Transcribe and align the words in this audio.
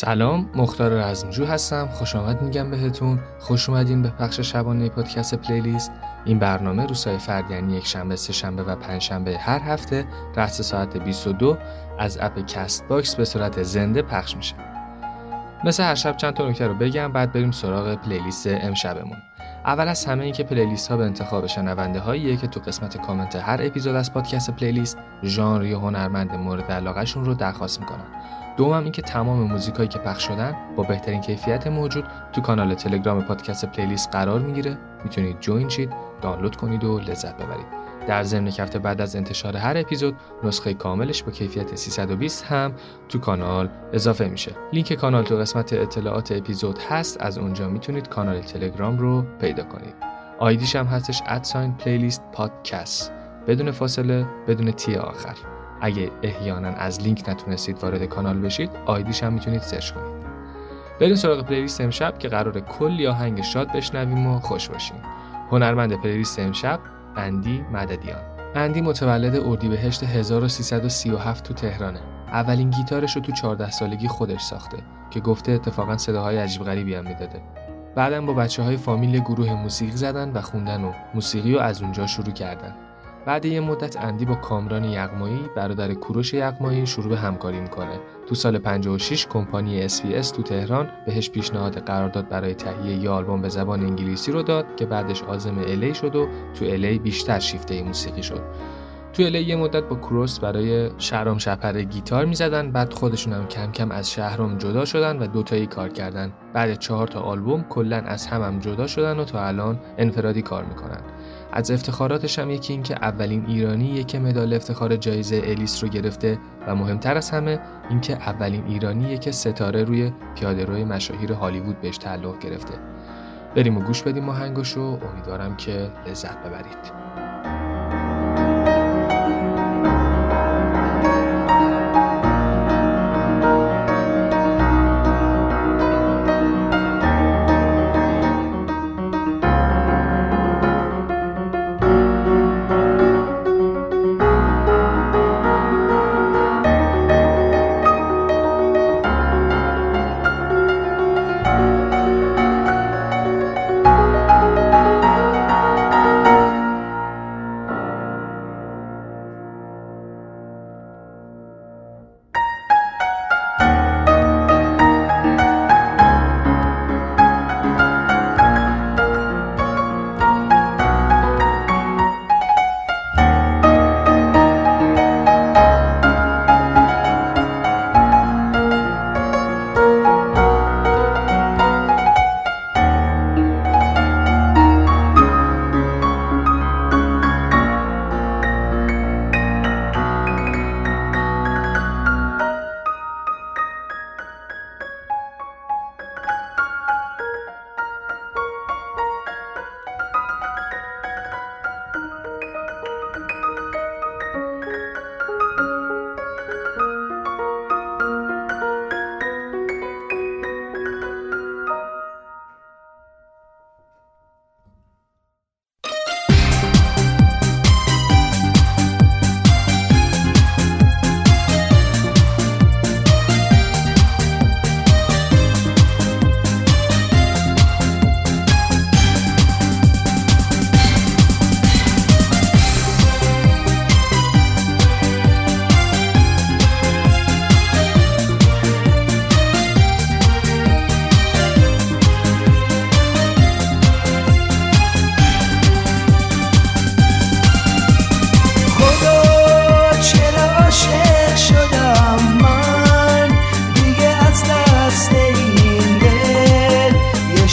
سلام 0.00 0.50
مختار 0.54 0.90
رزمجو 0.90 1.44
هستم. 1.44 1.86
خوش 1.86 2.16
آمد 2.16 2.42
میگم 2.42 2.70
بهتون. 2.70 3.20
خوش 3.38 3.68
اومدین 3.68 4.02
به 4.02 4.08
پخش 4.08 4.40
شبانه 4.40 4.88
پادکست 4.88 5.34
playlist. 5.34 5.92
این 6.24 6.38
برنامه 6.38 6.86
روزهای 6.86 7.18
فرد 7.18 7.50
یعنی 7.50 7.76
یک 7.76 7.86
شنبه 7.86 8.16
سه 8.16 8.32
شنبه 8.32 8.62
و 8.62 8.76
پنج 8.76 9.02
شنبه 9.02 9.38
هر 9.38 9.58
هفته 9.58 10.06
رأس 10.36 10.60
ساعت 10.60 10.96
22 10.96 11.58
از 11.98 12.18
app 12.20 12.46
Castbox 12.46 13.14
به 13.14 13.24
صورت 13.24 13.62
زنده 13.62 14.02
پخش 14.02 14.36
میشه. 14.36 14.54
مثل 15.64 15.82
هر 15.82 15.94
شب 15.94 16.16
چند 16.16 16.34
تا 16.34 16.48
نکته 16.48 16.66
رو 16.66 16.74
بگم 16.74 17.12
بعد 17.12 17.32
بریم 17.32 17.50
سراغ 17.50 17.94
playlist 17.94 18.46
امشبمون. 18.46 19.16
اول 19.68 19.88
از 19.88 20.04
همه 20.04 20.24
این 20.24 20.32
که 20.32 20.44
playlist 20.44 20.88
ها 20.90 20.96
به 20.96 21.04
انتخاب 21.04 21.46
شنونده 21.46 22.00
هاییه 22.00 22.36
که 22.36 22.46
تو 22.46 22.60
قسمت 22.60 22.96
کامنت 22.96 23.36
هر 23.36 23.60
اپیزود 23.62 23.94
از 23.94 24.12
پادکست 24.12 24.50
playlist 24.50 24.98
ژانر 25.22 25.64
یا 25.64 25.78
هنرمند 25.78 26.34
مورد 26.34 26.72
علاقهشون 26.72 27.24
رو 27.24 27.34
درخواست 27.34 27.80
می‌کنن. 27.80 28.04
دوم 28.56 28.82
اینکه 28.82 29.02
تمام 29.02 29.38
موزیکایی 29.38 29.88
که 29.88 29.98
پخش 29.98 30.22
شدن 30.26 30.56
با 30.76 30.82
بهترین 30.82 31.20
کیفیت 31.20 31.66
موجود 31.66 32.04
تو 32.32 32.40
کانال 32.40 32.74
تلگرام 32.74 33.22
پادکست 33.22 33.64
playlist 33.64 34.12
قرار 34.12 34.40
می‌گیره. 34.40 34.78
می‌تونید 35.04 35.40
join 35.40 35.68
شید 35.68 35.92
دانلود 36.22 36.56
کنید 36.56 36.84
و 36.84 36.98
لذت 36.98 37.36
ببرید. 37.36 37.77
در 38.08 38.22
ضمن 38.22 38.50
که 38.50 38.64
بعد 38.64 39.00
از 39.00 39.16
انتشار 39.16 39.56
هر 39.56 39.78
اپیزود 39.78 40.16
نسخه 40.44 40.74
کاملش 40.74 41.22
با 41.22 41.32
کیفیت 41.32 41.74
320 41.74 42.44
هم 42.44 42.72
تو 43.08 43.18
کانال 43.18 43.68
اضافه 43.92 44.28
میشه. 44.28 44.52
لینک 44.72 44.92
کانال 44.92 45.24
تو 45.24 45.36
قسمت 45.36 45.72
اطلاعات 45.72 46.32
اپیزود 46.32 46.78
هست 46.78 47.20
از 47.20 47.38
اونجا 47.38 47.68
می‌تونید 47.68 48.08
کانال 48.08 48.40
تلگرام 48.40 48.98
رو 48.98 49.24
پیدا 49.40 49.64
کنید. 49.64 49.94
آیدیش 50.38 50.76
هم 50.76 50.86
هستش 50.86 51.22
at 51.26 51.41
sign 51.41 51.72
playlist 51.72 52.22
podcast 52.32 53.12
بدون 53.46 53.70
فاصله 53.70 54.26
بدون 54.48 54.70
T 54.70 54.94
آخر. 54.96 55.34
اگه 55.80 56.10
احیانا 56.22 56.68
از 56.68 57.00
لینک 57.00 57.24
نتونستید 57.28 57.82
وارد 57.82 58.04
کانال 58.04 58.38
بشید 58.38 58.70
ID 58.86 59.04
ش 59.04 59.22
هم 59.22 59.32
می‌تونید 59.32 59.60
search 59.60 59.90
کنید. 59.90 60.28
بریم 61.00 61.14
سراغ 61.14 61.44
playlist 61.44 61.80
امشب 61.80 62.18
که 62.18 62.28
قرار 62.28 62.60
کلی 62.60 63.06
آهنگ 63.06 63.42
شاد 63.42 63.72
بشنویم 63.72 64.26
و 64.26 64.40
خوش 64.40 64.68
باشیم. 64.68 65.02
هنرمند 65.50 66.00
playlist 66.02 66.38
امشب 66.38 66.80
اندی 67.18 67.64
مددیان. 67.72 68.20
اندی 68.54 68.80
متولد 68.80 69.36
اردیبهشت 69.36 70.02
1337 70.02 71.44
تو 71.44 71.54
تهرانه. 71.54 72.00
اولین 72.26 72.70
گیتارش 72.70 73.16
رو 73.16 73.22
تو 73.22 73.32
14 73.32 73.70
سالگی 73.70 74.08
خودش 74.08 74.40
ساخته 74.40 74.76
که 75.10 75.20
گفته 75.20 75.52
اتفاقا 75.52 75.96
صداهای 75.96 76.38
عجیب 76.38 76.62
غریبی 76.62 76.94
هم 76.94 77.04
می‌داده. 77.04 77.42
بعدم 77.94 78.26
با 78.26 78.32
بچه 78.32 78.62
های 78.62 78.76
فامیل 78.76 79.18
گروه 79.18 79.54
موسیقی 79.54 79.96
زدن 79.96 80.32
و 80.32 80.40
خوندن 80.40 80.84
و 80.84 80.92
موسیقی 81.14 81.54
رو 81.54 81.60
از 81.60 81.82
اونجا 81.82 82.06
شروع 82.06 82.32
کردن. 82.32 82.74
بعد 83.26 83.44
یه 83.44 83.60
مدت 83.60 83.96
اندی 83.96 84.24
با 84.24 84.34
کامران 84.34 84.84
یغمایی 84.84 85.40
برادر 85.56 85.94
کوروش 85.94 86.34
یغمایی 86.34 86.86
شروع 86.86 87.08
به 87.08 87.16
همکاری 87.16 87.60
می‌کنه. 87.60 88.00
تو 88.26 88.34
سال 88.34 88.58
56 88.58 89.26
کمپانی 89.26 89.88
SBS 89.88 90.26
تو 90.26 90.42
تهران 90.42 90.88
بهش 91.06 91.30
پیشنهاد 91.30 91.78
قرارداد 91.78 92.28
برای 92.28 92.54
تهیه 92.54 92.96
یه 92.96 93.10
آلبوم 93.10 93.42
به 93.42 93.48
زبان 93.48 93.80
انگلیسی 93.80 94.32
رو 94.32 94.42
داد 94.42 94.76
که 94.76 94.86
بعدش 94.86 95.22
عازم 95.22 95.58
الی 95.58 95.94
شد 95.94 96.16
و 96.16 96.28
تو 96.54 96.64
الی 96.64 96.98
بیشتر 96.98 97.38
شیفته 97.38 97.82
موسیقی 97.82 98.22
شد. 98.22 98.40
تو 99.12 99.22
الی 99.22 99.40
یه 99.40 99.56
مدت 99.56 99.82
با 99.84 99.96
کروس 99.96 100.40
برای 100.40 100.90
شهرام 100.98 101.38
شپره 101.38 101.82
گیتار 101.82 102.24
می‌زدن 102.24 102.72
بعد 102.72 102.92
خودشون 102.92 103.32
هم 103.32 103.46
کم 103.46 103.72
کم 103.72 103.90
از 103.90 104.10
شهرام 104.10 104.58
جدا 104.58 104.84
شدن 104.84 105.18
و 105.18 105.26
دوتایی 105.26 105.66
کار 105.66 105.88
کردن. 105.88 106.32
بعد 106.52 106.78
چهار 106.78 107.06
تا 107.06 107.20
آلبوم 107.20 107.62
کلا 107.62 107.96
از 107.96 108.26
هم, 108.26 108.42
هم 108.42 108.58
جدا 108.58 108.86
شدن 108.86 109.18
و 109.18 109.24
تا 109.24 109.46
الان 109.46 109.80
انفرادی 109.98 110.42
کار 110.42 110.64
می‌کنن. 110.64 111.00
از 111.52 111.70
افتخاراتش 111.70 112.38
هم 112.38 112.50
یکی 112.50 112.72
این 112.72 112.82
که 112.82 112.94
اولین 112.94 113.44
ایرانی 113.46 114.04
که 114.04 114.18
مدال 114.18 114.54
افتخار 114.54 114.96
جایزه 114.96 115.42
الیس 115.44 115.84
رو 115.84 115.90
گرفته 115.90 116.38
و 116.66 116.74
مهمتر 116.74 117.16
از 117.16 117.30
همه 117.30 117.60
اینکه 117.90 118.12
اولین 118.12 118.64
ایرانی 118.66 119.18
که 119.18 119.32
ستاره 119.32 119.84
روی 119.84 120.12
پیادهروی 120.34 120.84
مشاهیر 120.84 121.32
هالیوود 121.32 121.80
بهش 121.80 121.98
تعلق 121.98 122.38
گرفته. 122.38 122.74
بریم 123.56 123.76
و 123.76 123.80
گوش 123.80 124.02
بدیم 124.02 124.28
آهنگش 124.28 124.76
و 124.76 124.80
امیدوارم 124.80 125.56
که 125.56 125.90
لذت 126.06 126.38
ببرید. 126.38 127.27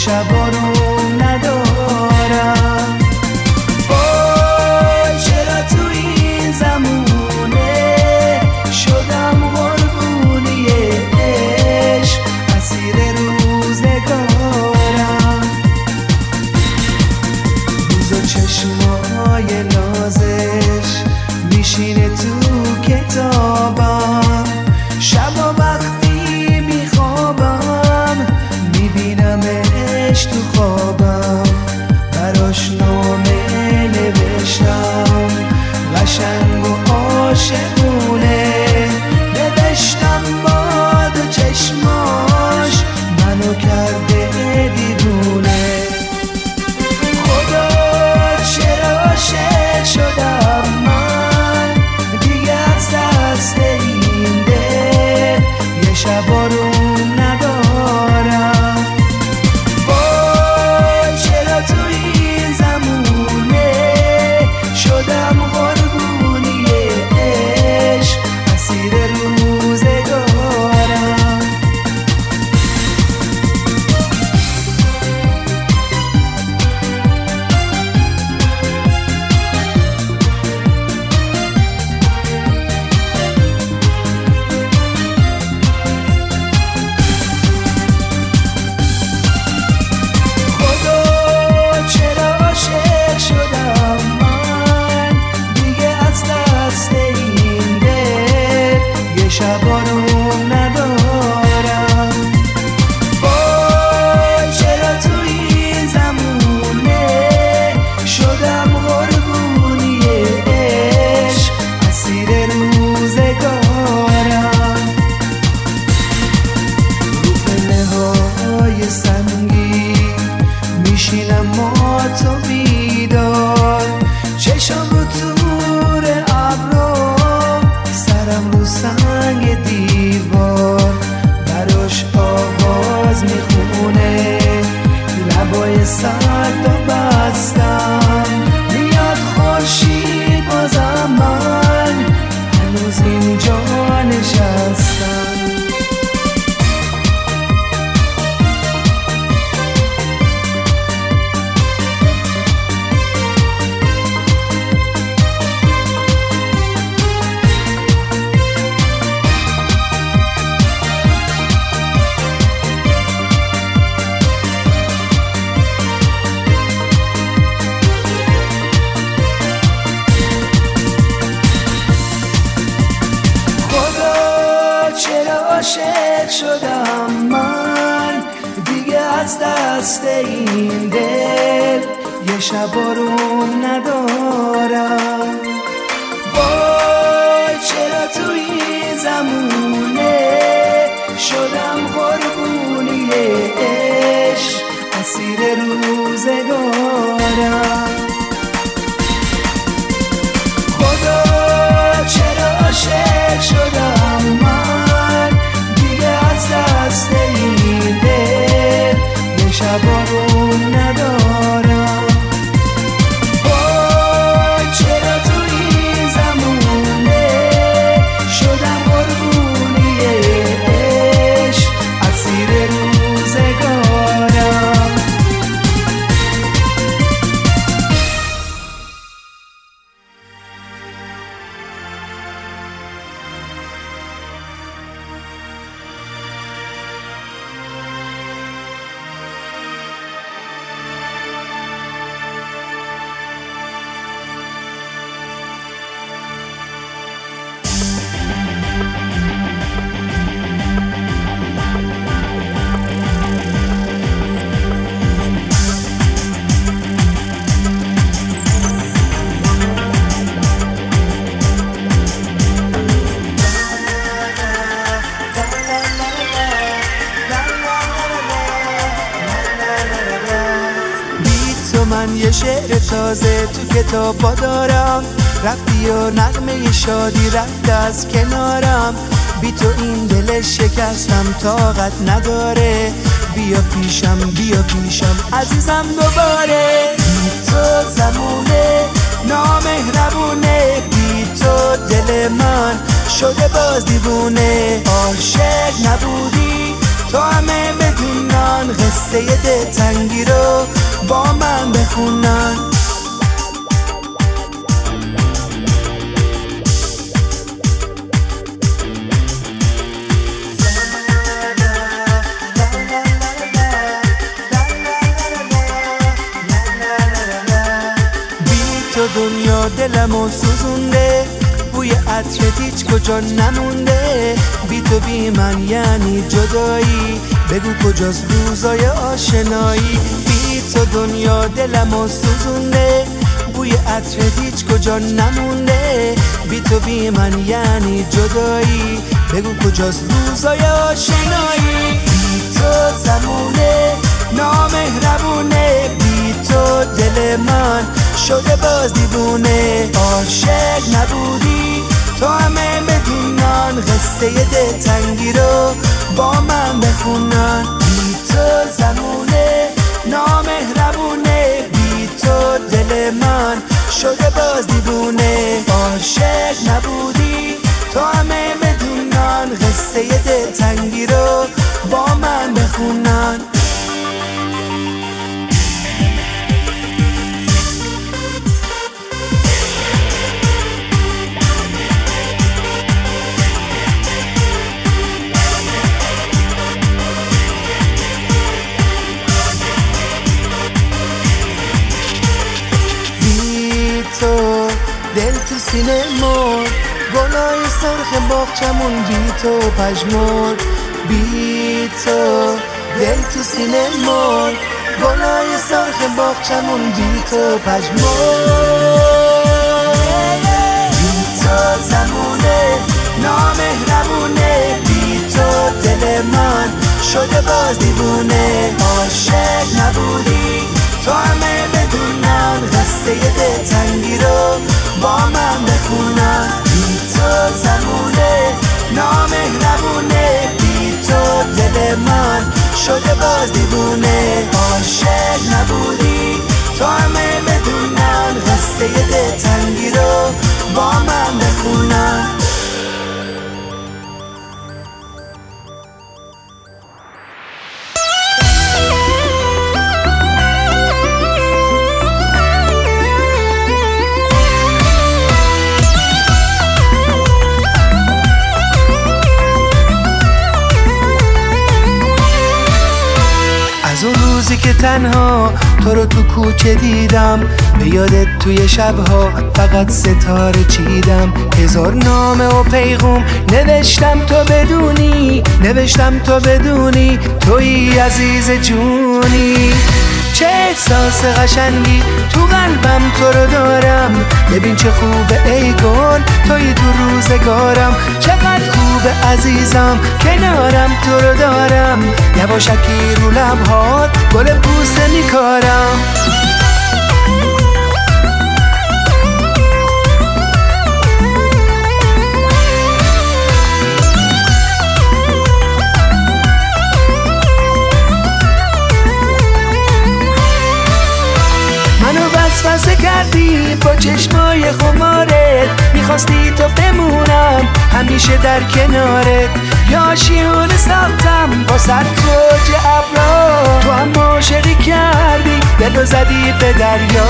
عاشقونه 0.08 0.26
نوشتم 0.26 0.36
با 0.36 0.45
رفتی 275.56 275.88
و 275.88 276.10
نغمه 276.10 276.72
شادی 276.72 277.30
رفت 277.30 277.70
از 277.70 278.08
کنارم. 278.08 278.94
بی 279.40 279.52
تو 279.52 279.66
این 279.78 280.06
دل 280.06 280.42
شکستم 280.42 281.34
طاقت 281.42 281.92
نداره. 282.06 282.92
بیا 283.34 283.60
پیشم 283.60 284.18
بیا 284.18 284.62
پیشم 284.62 285.16
عزیزم 285.32 285.82
دوباره. 285.82 286.88
بی 286.96 287.30
تو 287.46 287.90
زمونه 287.90 288.84
نامهربونه. 289.28 290.82
بی 290.90 291.24
تو 291.40 291.76
دل 291.88 292.28
من 292.28 292.78
شده 293.20 293.48
باز 293.48 293.84
دیوونه. 293.84 294.82
عاشق 294.86 295.86
نبودی 295.86 296.74
تو 297.12 297.18
همه 297.18 297.72
بدونن. 297.72 298.72
قصه 298.72 299.36
دلتنگی 299.44 300.24
رو 300.24 300.66
با 301.08 301.32
من 301.32 301.72
بخونن. 301.72 302.75
دلمو 319.88 320.28
سوزونده. 320.28 321.24
بوی 321.72 321.90
عطرت 321.90 322.60
هیچ 322.60 322.84
کجا 322.84 323.20
نمونده. 323.20 324.34
بی 324.68 324.80
تو 324.80 325.00
بی 325.00 325.30
من 325.30 325.68
یعنی 325.68 326.24
جدایی. 326.28 327.20
بگو 327.50 327.88
کجاست 327.88 328.26
روزای 328.30 328.86
آشنایی. 328.86 329.98
بی 330.26 330.62
تو 330.74 330.84
دنیا 330.84 331.46
دلمو 331.46 332.08
سوزونده. 332.08 333.04
بوی 333.54 333.70
عطرت 333.70 334.38
هیچ 334.40 334.64
کجا 334.64 334.98
نمونده. 334.98 336.14
بی 336.50 336.60
تو 336.60 336.80
بی 336.80 337.10
من 337.10 337.46
یعنی 337.46 338.06
جدایی. 338.10 338.98
بگو 339.32 339.68
کجاست 339.68 340.04
روزای 340.28 340.58
آشنایی. 340.60 342.00
بی 342.04 342.40
تو 342.54 342.98
زمونه 343.04 343.92
نامهربونه. 344.32 345.90
بی 345.98 346.34
تو 346.48 346.84
دل 346.84 347.36
من 347.36 347.84
شده 348.28 348.56
باز 348.56 348.92
دیوونه. 348.92 349.90
عاشق 349.94 350.82
نبودی. 350.94 351.82
تو 352.20 352.26
همه 352.26 352.80
بدونن 352.80 353.80
قصه 353.80 354.30
دلتنگی 354.30 355.32
رو 355.32 355.74
با 356.16 356.32
من 356.32 356.80
بخونن. 356.80 357.62
بی 357.78 358.16
تو 358.28 358.70
زمونه 358.78 359.68
نامهربونه. 360.06 361.62
بی 361.72 362.08
تو 362.22 362.58
دل 362.70 363.10
من 363.10 363.62
شده 364.00 364.30
باز 364.30 364.66
دیوونه. 364.66 365.64
عاشق 365.68 366.68
نبودی. 366.68 367.54
تو 367.92 368.00
همه 368.00 368.54
بدونن 368.62 369.54
قصه 369.54 370.18
دلتنگی 370.24 371.06
رو 371.06 371.44
با 371.90 372.14
من 372.14 372.54
بخونن. 372.54 373.55
سینه 395.76 396.04
مرد 396.20 396.72
گلای 397.14 397.64
سرخ 397.80 398.22
باغچمون 398.30 399.02
بی 399.02 399.32
تو 399.42 399.70
پژمرد 399.70 400.62
بی 401.08 401.90
تو 402.04 402.56
دل 403.00 403.22
تو 403.34 403.42
سینه 403.42 403.88
مرد 404.06 404.54
گلای 405.02 405.58
سرخ 405.68 406.16
باغچمون 406.16 406.90
بی 406.90 407.22
تو 407.30 407.58
پژمرد 407.58 408.50
بی 410.90 411.24
تو 411.40 411.82
زمونه 411.82 412.60
نامهربونه 413.22 414.80
بی 414.86 415.26
تو 415.34 415.70
دل 415.82 416.22
من 416.22 416.68
شده 417.12 417.40
باز 417.40 417.78
دیوونه. 417.78 418.70
عاشق 418.80 419.80
نبودی 419.80 420.62
تو 421.04 421.12
همه 421.12 421.68
بدونن 421.74 422.60
قصه 422.72 423.14
دلتنگی 423.14 424.18
رو. 424.18 424.75
با 425.02 425.16
من 425.16 425.64
بخونن 425.64 426.48
بی 426.64 426.98
تو 427.14 427.54
زمونه 427.56 428.54
نامهربونه. 428.94 430.48
بی 430.60 430.98
تو 431.08 431.42
دل 431.56 431.94
من 431.94 432.52
شده 432.86 433.14
باز 433.14 433.52
دیوونه. 433.52 434.48
عاشق 434.52 435.40
نبودی 435.52 436.42
تو 436.78 436.84
همه 436.84 437.40
بدونن. 437.40 438.34
قصه 438.46 438.88
دلتنگی 438.88 439.90
رو 439.90 440.32
با 440.74 440.90
من 440.92 441.38
بخونن 441.38 442.26
روزی 464.56 464.68
که 464.68 464.72
تنها 464.72 465.52
تو 465.82 465.94
رو 465.94 466.06
تو 466.06 466.22
کوچه 466.22 466.74
دیدم. 466.74 467.40
به 467.78 467.94
یادت 467.94 468.38
توی 468.38 468.68
شبها 468.68 469.30
فقط 469.54 469.90
ستاره 469.90 470.64
چیدم. 470.64 471.32
هزار 471.62 471.94
نامه 471.94 472.46
و 472.46 472.62
پیغوم 472.62 473.24
نوشتم 473.52 474.20
تو 474.26 474.34
بدونی 474.34 475.42
نوشتم 475.62 476.18
تو 476.18 476.40
بدونی. 476.40 477.18
توی 477.40 477.98
عزیز 477.98 478.50
جونی. 478.50 479.72
چه 480.38 480.46
احساس 480.46 481.24
قشنگی 481.24 482.02
تو 482.32 482.40
قلبم 482.40 483.02
تو 483.18 483.24
رو 483.24 483.46
دارم. 483.46 484.24
ببین 484.52 484.76
چه 484.76 484.90
خوبه 484.90 485.52
ای 485.52 485.72
گل 485.72 486.20
توی 486.48 486.74
تو 486.74 486.82
روزگارم. 486.98 487.96
چقدر 488.20 488.70
خوبه 488.70 489.28
عزیزم 489.32 489.98
کنارم 490.22 490.90
تو 491.04 491.26
رو 491.26 491.34
دارم. 491.34 492.14
یواشکی 492.36 493.14
رو 493.20 493.30
لبهات 493.30 494.10
گل 494.34 494.58
بوسه 494.58 495.08
میکارم. 495.08 496.45
کردی 513.16 513.74
با 513.74 513.94
چشمای 513.94 514.72
خمارت 514.72 515.68
می‌خواستی 515.94 516.50
تو 516.50 516.64
بمونم 516.68 517.68
همیشه 517.92 518.36
در 518.36 518.60
کنارت. 518.60 519.48
یا 519.90 520.14
شیون 520.14 520.68
ساختم 520.68 521.64
با 521.68 521.78
سر 521.78 522.02
توج 522.02 522.76
ابرا 522.76 523.80
تو 523.80 523.92
هم 523.92 524.12
عاشقی 524.12 524.74
کردی 524.74 525.60
دلو 525.78 526.04
زدی 526.04 526.54
به 526.60 526.72
دریا. 526.72 527.24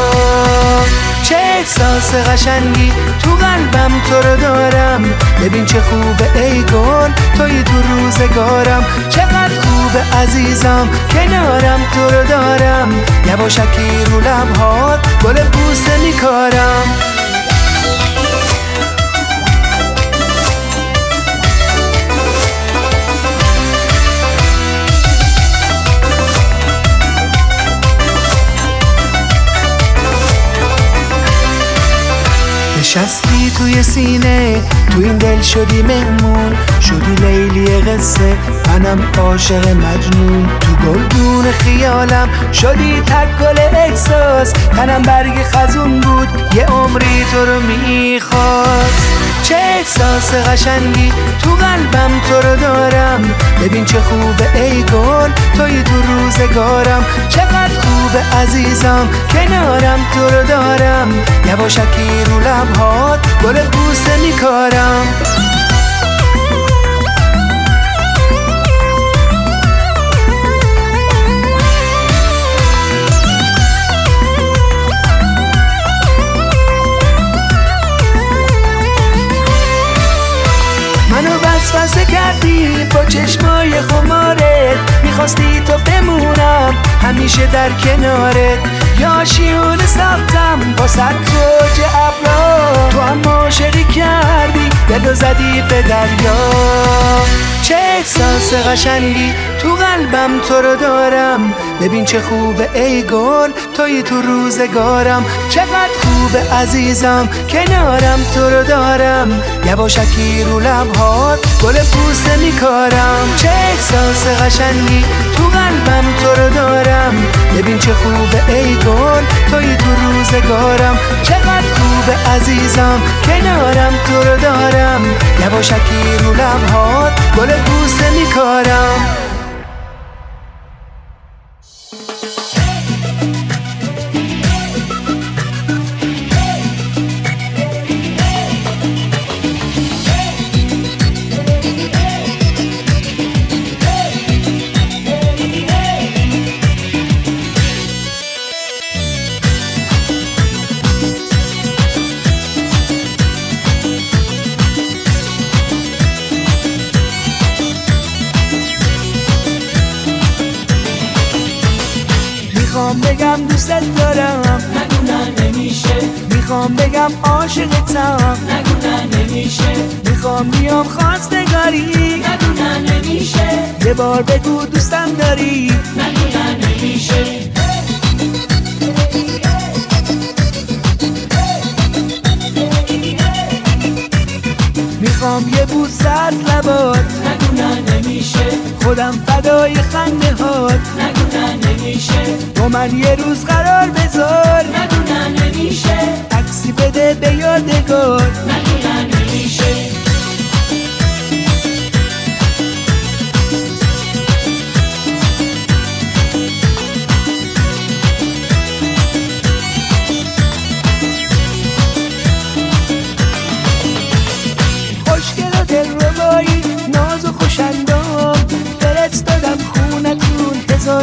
چه 1.23 1.37
احساس 1.37 2.14
قشنگی 2.14 2.93
تو 3.23 3.31
قلبم 3.31 3.93
تو 4.09 4.14
رو 4.28 4.37
دارم. 4.37 5.02
ببین 5.43 5.64
چه 5.64 5.81
خوبه 5.81 6.40
ای 6.40 6.62
گل 6.62 7.11
توی 7.37 7.62
تو 7.62 7.83
روزگارم. 7.83 8.85
چقدر 9.09 9.55
خوبه 9.87 10.16
عزیزم 10.16 10.88
کنارم 11.11 11.81
تو 11.95 12.00
رو 12.00 12.25
دارم. 12.28 12.88
یواشکی 13.26 14.05
رو 14.11 14.21
لبهات 14.21 15.00
گل 15.25 15.35
بوسه 15.35 15.99
میکارم. 16.05 17.15
نشستی 32.96 33.50
توی 33.58 33.82
سینه 33.82 34.62
تو 34.90 35.00
این 35.00 35.18
دل 35.18 35.42
شدی 35.42 35.82
مهمون 35.82 36.56
شدی 36.80 37.14
لیلی 37.26 37.80
قصه. 37.80 38.36
منم 38.66 38.98
عاشق 39.18 39.68
مجنون. 39.68 40.48
تو 40.60 40.72
گلدون 40.86 41.52
خیالم 41.52 42.28
شدی 42.52 43.02
تک 43.06 43.38
گل 43.40 43.58
احساس. 43.58 44.52
تنم 44.52 45.02
برگ 45.02 45.42
خزون 45.42 46.00
بود 46.00 46.28
یه 46.54 46.66
عمری 46.66 47.24
تو 47.32 47.46
رو 47.46 47.60
می‌خواست. 47.60 49.06
چه 49.48 49.54
احساس 49.54 50.34
قشنگی 50.34 51.12
تو 51.42 51.50
قلبم 51.50 52.20
تو 52.28 52.34
رو 52.34 52.56
دارم. 52.56 53.34
ببین 53.62 53.84
چه 53.84 54.00
خوبه 54.00 54.60
ای 54.60 54.82
گل 54.82 55.30
توی 55.56 55.82
تو 55.82 55.94
روزگارم. 56.02 57.04
چقدر 57.28 57.70
خوبه 57.80 58.36
عزیزم 58.36 59.08
کنارم 59.32 59.98
تو 60.14 60.20
رو 60.20 60.42
دارم. 60.42 61.08
یواشکی 61.48 62.24
رو 62.26 62.40
لبهات 62.40 63.20
گل 63.44 63.62
بوسه 63.62 64.16
میکارم. 64.16 65.06
وسوسه 81.87 82.05
کردی 82.05 82.85
با 82.95 83.05
چشمای 83.05 83.81
خمارت. 83.81 84.76
می‌خواستی 85.05 85.61
تو 85.61 85.73
بمونم 85.78 86.75
همیشه 87.02 87.47
در 87.47 87.71
کنارت. 87.71 88.59
یا 88.99 89.25
شیون 89.25 89.78
ساختم 89.78 90.75
با 90.76 90.87
سر 90.87 91.12
توج 91.12 91.85
ابرا. 91.95 92.88
تو 92.88 93.00
هم 93.00 93.23
عاشقی 93.23 93.85
کردی 93.85 94.69
دلو 94.88 95.14
زدی 95.14 95.62
به 95.69 95.83
دریا. 95.83 96.50
چه 97.62 97.75
احساس 97.75 98.55
قشنگی 98.55 99.35
تو 99.66 99.75
قلبم 99.75 100.40
تو 100.49 100.54
رو 100.54 100.76
دارم. 100.76 101.54
ببین 101.80 102.04
چه 102.04 102.20
خوبه 102.20 102.68
ای 102.75 103.02
گل 103.02 103.50
توی 103.75 104.02
تو 104.02 104.23
روزگارم. 104.23 105.25
چقدر 105.49 105.94
خوبه 106.02 106.54
عزیزم 106.54 107.28
کنارم 107.49 108.18
تو 108.35 108.50
رو 108.50 108.62
دارم. 108.62 109.42
یواشکی 109.64 110.44
رو 110.44 110.61
لبهات 110.61 111.38
گل 111.62 111.73
پوسته 111.73 112.37
میکارم. 112.37 113.35
چه 113.37 113.49
احساس 113.49 114.26
قشنگی 114.42 115.04
تو 115.37 115.42
قلبم 115.42 116.04
تو 116.20 116.42
رو 116.42 116.50
دارم. 116.54 117.14
ببین 117.56 117.78
چه 117.78 117.92
خوبه 117.94 118.54
ای 118.54 118.75
گل 118.75 119.25
توی 119.50 119.76
تو 119.76 119.90
روزگارم. 120.02 120.99
چقدر 121.23 121.68
خوبه 121.76 122.30
عزیزم 122.30 123.02
کنارم 123.25 123.92
تو 124.06 124.30
رو 124.30 124.37
دارم. 124.37 125.02
یواشکی 125.44 126.18
رو 126.25 126.32
لبهات 126.32 127.12
گل 127.37 127.49
پوسته 127.49 128.11
میکارم. 128.11 129.25
دوستت 163.48 163.96
دارم. 163.96 164.40
نگو 164.76 165.12
نه 165.12 165.44
نمیشه. 165.44 165.96
می‌خوام 166.34 166.74
بگم 166.74 167.10
عاشقتم 167.22 168.36
نگو 168.50 168.86
نه 168.86 169.18
نمیشه. 169.18 169.72
می‌خوام 170.10 170.50
بیام 170.50 170.86
خواستگاری. 170.86 171.86
نگو 172.16 172.62
نه 172.62 172.78
نمیشه. 172.78 173.48
یه 173.86 173.94
بار 173.94 174.22
بگو 174.22 174.66
دوستم 174.66 175.08
داری. 175.18 175.72
نگو 175.96 176.38
نه 176.38 176.68
نمیشه. 176.68 177.24
می‌خوام 185.00 185.48
یه 185.48 185.66
بوس 185.66 186.06
از 186.06 186.34
لبات. 186.34 186.98
نگو 186.98 187.45
نه 187.56 187.80
نمیشه 187.80 188.46
خودم 188.82 189.12
فدای 189.26 189.75
خنده 189.75 190.32
هات. 190.32 190.72
نگو 190.72 191.38
نه 191.38 191.56
نمیشه 191.56 192.22
با 192.56 192.68
من 192.68 192.98
یه 192.98 193.14
روز 193.14 193.44
قرار 193.44 193.90
بذار. 193.90 194.64
نگو 194.64 195.12
نه 195.12 195.28
نمیشه. 195.28 195.98
عکسی 196.30 196.72
بده 196.72 197.14
به 197.14 197.34
یادگار. 197.34 198.22
نگو 198.22 198.88
نه 198.88 199.15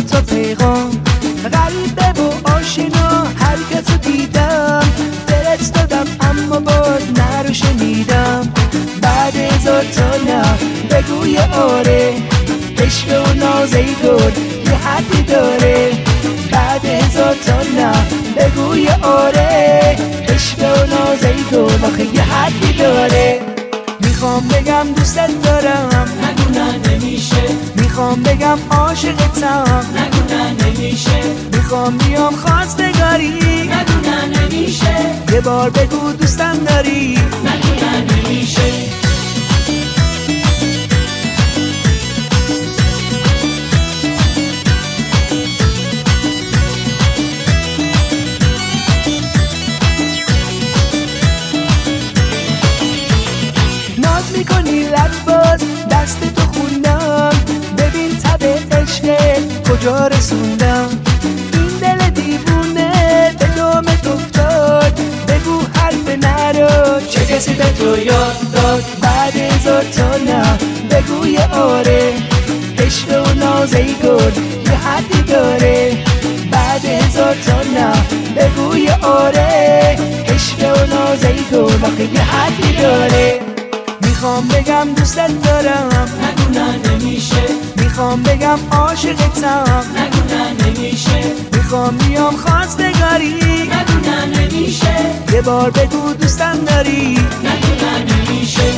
تو 0.03 0.21
پیغام. 0.21 0.91
غریبه 1.53 2.21
و 2.21 2.49
آشنا 2.49 3.23
هر 3.39 3.57
کسو 3.71 3.97
دیدم. 3.97 4.83
فرستادم 5.27 6.05
اما 6.21 6.59
باز 6.59 7.01
نرو 7.17 7.53
شنیدم. 7.53 8.53
بعد 9.01 9.35
هزار 9.35 9.83
تا 9.83 10.09
نه 10.27 10.43
بگوی 10.89 11.37
آره. 11.37 12.13
عشق 12.77 13.07
و 13.07 13.33
نازه 13.33 13.83
گل 13.83 14.31
یه 14.65 14.75
حدی 14.75 15.21
داره. 15.23 15.91
بعد 16.51 16.85
هزار 16.85 17.35
تا 17.45 17.61
نه 17.61 17.93
بگوی 18.37 18.87
آره. 19.01 19.97
عشق 20.29 20.59
و 20.59 20.85
نازه 20.85 21.33
گل 21.51 21.85
آخه 21.85 22.15
یه 22.15 22.21
حدی 22.21 22.73
داره. 22.73 23.41
می‌خوام 23.99 24.47
بگم 24.47 24.87
دوستت 24.95 25.41
دارم. 25.43 26.07
نگو 26.23 26.89
نمیشه. 26.89 27.43
می‌خوام 27.93 28.23
بگم 28.23 28.57
عاشقتم 28.71 29.85
نگو 29.95 30.35
نه 30.35 30.65
نمیشه. 30.65 31.21
می‌خوام 31.53 31.97
بیام 31.97 32.35
خواستگاری. 32.35 33.29
نگو 33.29 34.09
نه 34.09 34.25
نمیشه. 34.25 34.95
یه 35.33 35.41
بار 35.41 35.69
بگو 35.69 36.11
دوستم 36.11 36.53
داری. 36.53 37.19
نگو 37.43 37.85
نه 37.85 38.15
نمیشه. 38.15 38.73
می‌کنی 54.37 54.83
لب 54.83 55.11
باز 55.25 55.61
دست 55.91 56.33
تو 56.35 56.42
کجا 59.83 60.07
رسوندم. 60.07 60.89
این 61.53 61.67
دل 61.81 62.09
دیوونه 62.09 63.35
به 63.39 63.45
دامت 63.45 64.07
افتاد. 64.07 64.99
بگو 65.27 65.59
حرف 65.73 66.07
نرو. 66.23 67.01
چه 67.09 67.25
کسی 67.25 67.53
به 67.53 67.63
تو 67.63 67.97
یاد 67.97 68.51
داد؟ 68.53 68.83
بعد 69.01 69.35
هزار 69.35 69.83
تا 69.83 70.17
نه. 70.17 70.57
بگوی 70.91 71.37
آره. 71.37 72.13
عشق 72.79 73.27
و 73.27 73.33
ناز 73.33 73.73
ای 73.73 73.95
گل 74.03 74.31
یه 74.65 74.71
حدی 74.71 75.21
داره. 75.21 75.97
بعد 76.51 76.85
هزار 76.85 77.35
تا 77.45 77.61
نه. 77.61 77.93
بگوی 78.37 78.89
آره. 78.89 79.97
عشق 80.27 80.59
و 80.59 80.95
ناز 80.95 81.23
ای 81.23 81.43
گل 81.51 81.85
آخه 81.85 82.13
یه 82.13 82.21
حدی 82.21 82.81
داره. 82.81 83.39
می‌خوام 84.01 84.47
بگم 84.47 84.87
دوستت 84.95 85.43
دارم. 85.43 86.42
نه 86.53 86.89
نمیشه. 86.89 87.43
می‌خوام 87.77 88.23
بگم 88.23 88.59
عاشقتم 88.71 89.83
نگو 89.97 90.35
نه 90.35 90.67
نمیشه. 90.67 91.23
می‌خوام 91.53 91.97
بیام 91.97 92.35
خواستگاری. 92.35 93.33
نگو 93.33 94.09
نه 94.09 94.25
نمیشه. 94.25 94.95
یه 95.33 95.41
بار 95.41 95.71
بگو 95.71 96.13
دوستم 96.13 96.57
داری. 96.65 97.11
نگو 97.43 97.85
نه 97.85 97.93
نمیشه. 98.13 98.73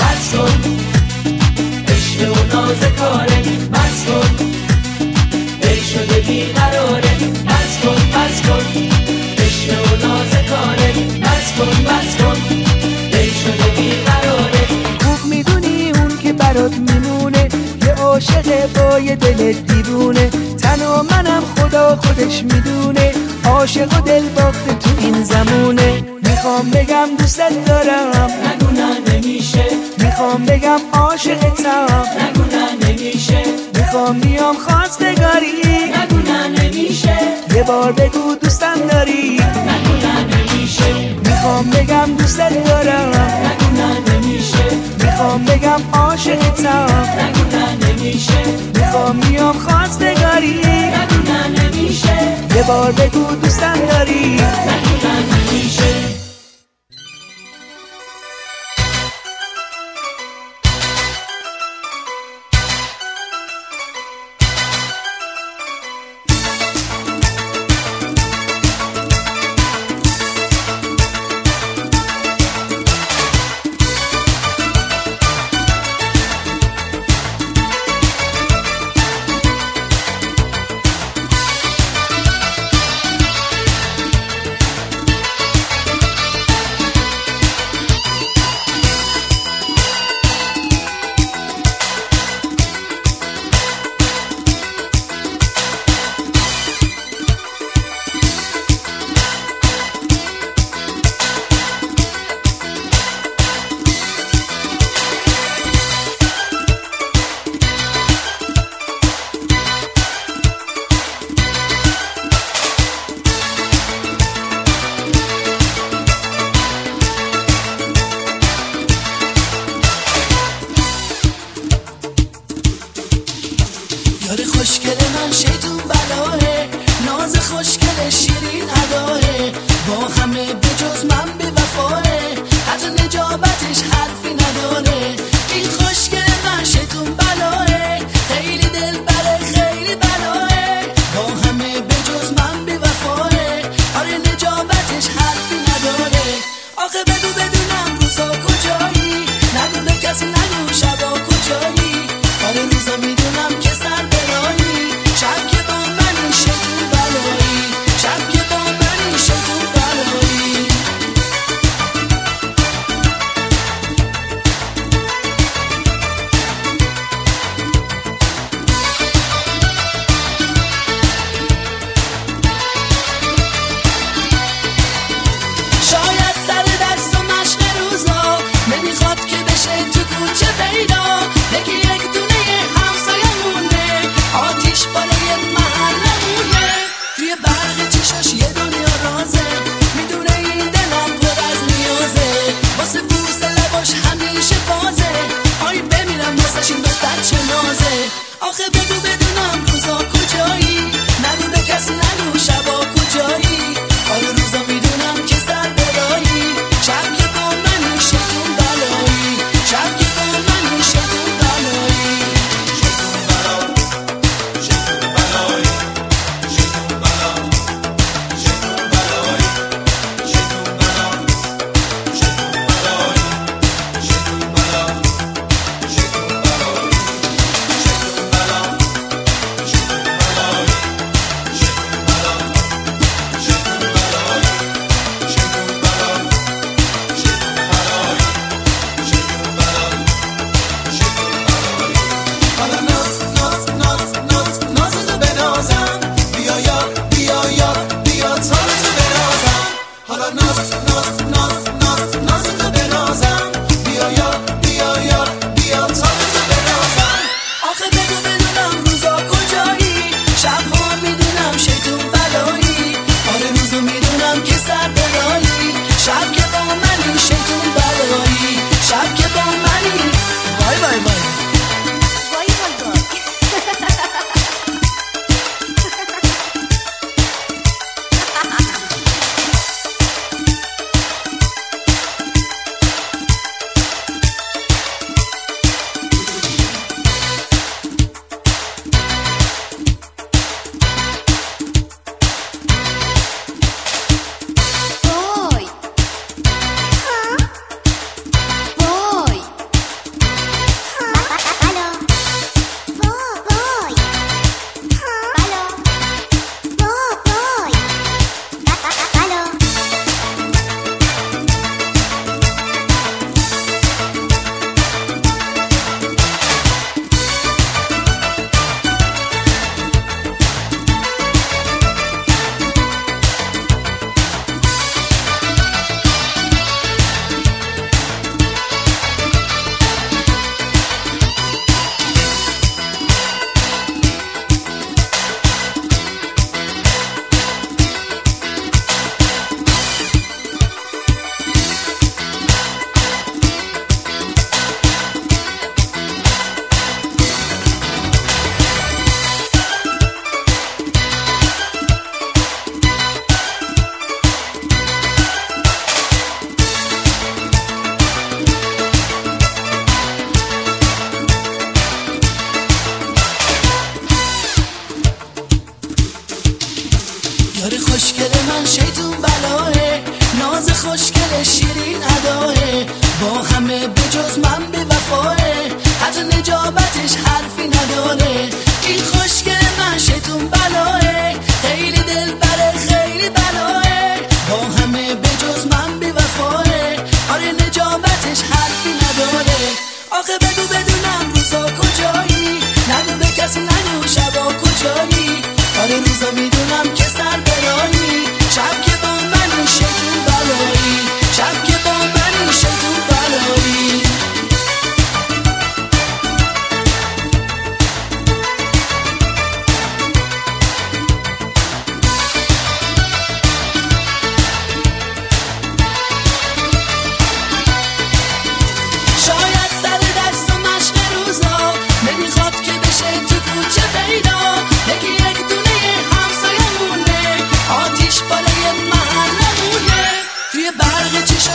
بس 0.00 0.34
کن. 0.34 0.60
عشق 1.88 2.20
و 2.32 2.56
ناز 2.56 2.82
کاره. 2.98 3.42
بس 3.72 4.04
کن. 4.06 4.29
کن 11.60 11.84
بس 11.84 12.16
کن 12.16 12.38
دل 13.12 13.30
شده 13.42 13.68
بیقراره. 13.76 14.64
خوب 15.04 15.30
می‌دونی 15.30 15.90
اون 15.90 16.18
که 16.22 16.32
برات 16.32 16.72
میمونه. 16.72 17.48
یه 17.86 17.92
عاشق 17.94 18.66
با 18.74 18.98
یه 18.98 19.16
دل 19.16 19.52
دیوونه. 19.52 20.30
و 20.80 21.02
منم 21.02 21.42
خدا 21.56 21.96
خودش 21.96 22.42
می‌دونه. 22.42 23.12
عاشق 23.44 23.98
و 23.98 24.00
دل 24.00 24.22
باخته 24.22 24.74
تو 24.80 24.90
این 24.98 25.22
زمونه. 25.24 26.04
می‌خوام 26.22 26.70
بگم 26.70 27.08
دوستت 27.18 27.64
دارم. 27.66 28.30
نگو 28.46 28.70
نه 28.70 29.14
نمیشه. 29.14 29.64
می‌خوام 29.98 30.44
بگم 30.46 30.80
عاشقتم. 30.92 32.04
نگو 32.20 32.56
نه 32.56 32.88
نمیشه. 32.88 33.42
می‌خوام 33.74 34.20
بیام 34.20 34.56
خواستگاری. 34.56 35.62
نگو 35.96 36.32
نه 36.32 36.48
نمیشه. 36.48 37.18
یه 37.54 37.62
بار 37.62 37.92
بگو 37.92 38.34
دوستم 38.34 38.76
داری. 38.90 39.30
نگو 39.32 40.06
نه 40.06 40.29
نمیشه. 40.82 41.30
می‌خوام 41.30 41.70
بگم 41.70 42.14
دوستت 42.18 42.64
دارم. 42.64 43.08
نگو 43.08 43.76
نه 43.76 44.14
نمیشه. 44.14 44.64
می‌خوام 45.04 45.44
بگم 45.44 45.80
عاشقتم. 45.92 46.86
نگو 47.18 47.56
نه 47.56 47.88
نمیشه. 47.88 48.42
می‌خوام 48.74 49.20
بیام 49.20 49.58
خواستگاری. 49.58 50.54
نگو 50.54 51.32
نه 51.32 51.62
نمیشه. 51.62 52.18
یه 52.56 52.62
بار 52.62 52.92
بگو 52.92 53.36
دوستم 53.42 53.78
داری. 53.90 54.34
نگو 54.34 55.06
نه 55.06 55.14
نمیشه. 55.52 56.29
no 251.18 251.49
آخه 390.20 390.38
بگو 390.38 390.66
بدونم 390.68 391.32
روزا 391.34 391.66
کجایی؟ 391.66 392.58
نگو 392.90 393.18
به 393.18 393.26
کسی 393.26 393.60
نگو 393.60 394.06
شبا 394.06 394.52
کجایی؟ 394.62 395.42
آره 395.82 395.96
روزا 395.96 396.30
می‌دونم 396.30 396.94
که 396.94 397.04
سر 397.04 397.40
برایی. 397.46 398.26
شب 398.54 398.82
که 398.82 398.96
با 399.02 399.08
من 399.08 399.66
شکل 399.66 400.06
بلایی 400.26 400.98
شب 401.36 401.64
که 401.64 401.76
با 401.84 401.92
من 401.92 402.52
شکل 402.52 402.94
بلایی 403.08 404.02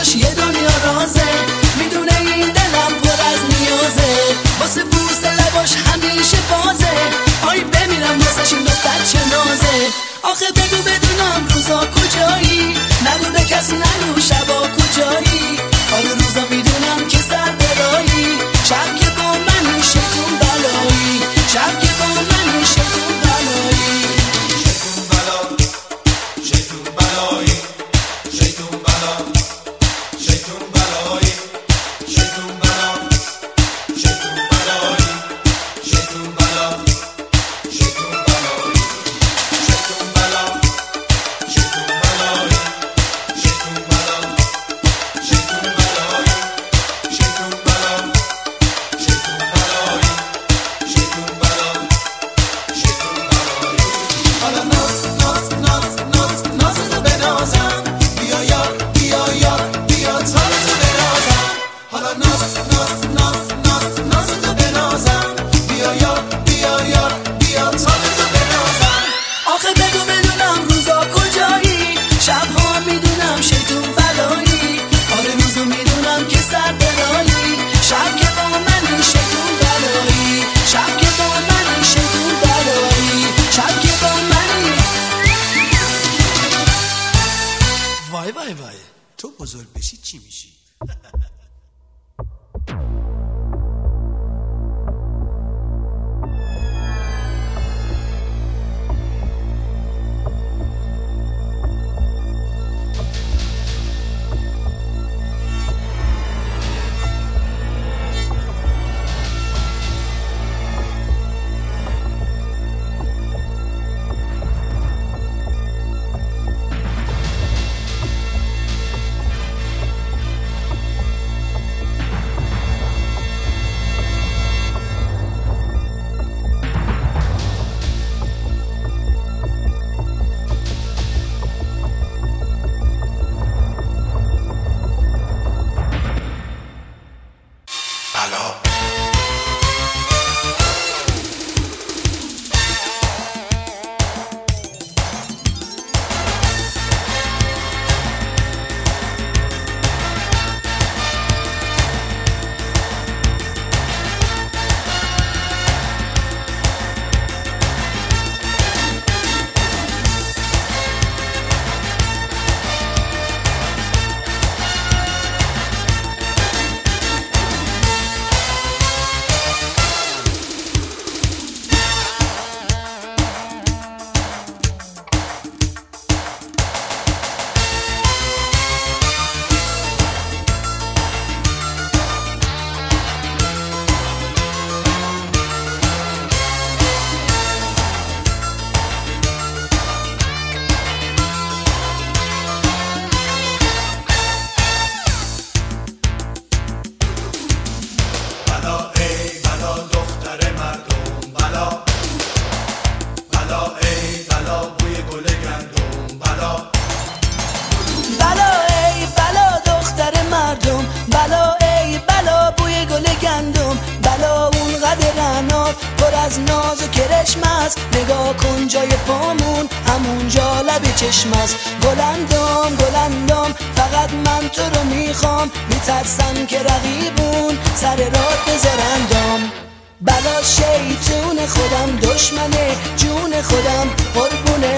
همش 0.06 0.14
یه 0.14 0.34
دنیا 0.34 0.70
رازه. 0.84 1.28
می‌دونه 1.78 2.20
این 2.20 2.52
دلم 2.52 2.92
پر 3.02 3.10
از 3.10 3.40
نیازه. 3.50 4.34
واسه 4.60 4.84
بوس 4.84 5.24
لباش 5.24 5.74
همیشه 5.76 6.36
بازه. 6.50 6.92
آی 7.48 7.60
بمیرم 7.60 8.18
واسه 8.18 8.54
این 8.54 8.64
دختر 8.64 9.04
چه 9.12 9.18
نازه. 9.18 9.76
آخه 10.22 10.46
بگو 10.56 10.82
بدونم 10.82 11.48
روزا 11.54 11.80
کجایی. 11.86 12.74
نبوده 13.06 13.44
کس 13.44 13.70
نگو 13.70 14.20
شبا 14.20 14.60
کجایی. 14.76 15.58
حال 15.90 16.02
روزا 16.08 16.40
می‌دونم 16.50 17.08
که 17.08 17.18
سر 17.30 17.50
برایی. 17.50 18.38
شب 18.68 18.96
که 19.00 19.10
با 19.10 19.30
منش 19.32 19.95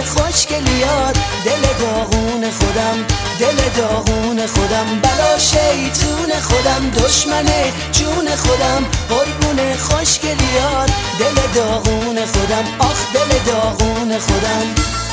خوشگلیات 0.08 1.16
دل 1.44 1.62
داغون 1.80 2.50
خودم 2.50 3.06
دل 3.40 3.56
داغون 3.76 4.46
خودم. 4.46 5.00
بلا 5.02 5.38
شیطون 5.38 6.40
خودم 6.42 6.90
دشمنه 6.90 7.72
جون 7.92 8.36
خودم. 8.36 8.84
قربون 9.08 9.76
خوشگلیات 9.76 10.90
دل 11.18 11.34
داغون 11.54 12.26
خودم. 12.26 12.64
آخ 12.78 12.98
دل 13.14 13.52
داغون 13.52 14.18
خودم. 14.18 15.07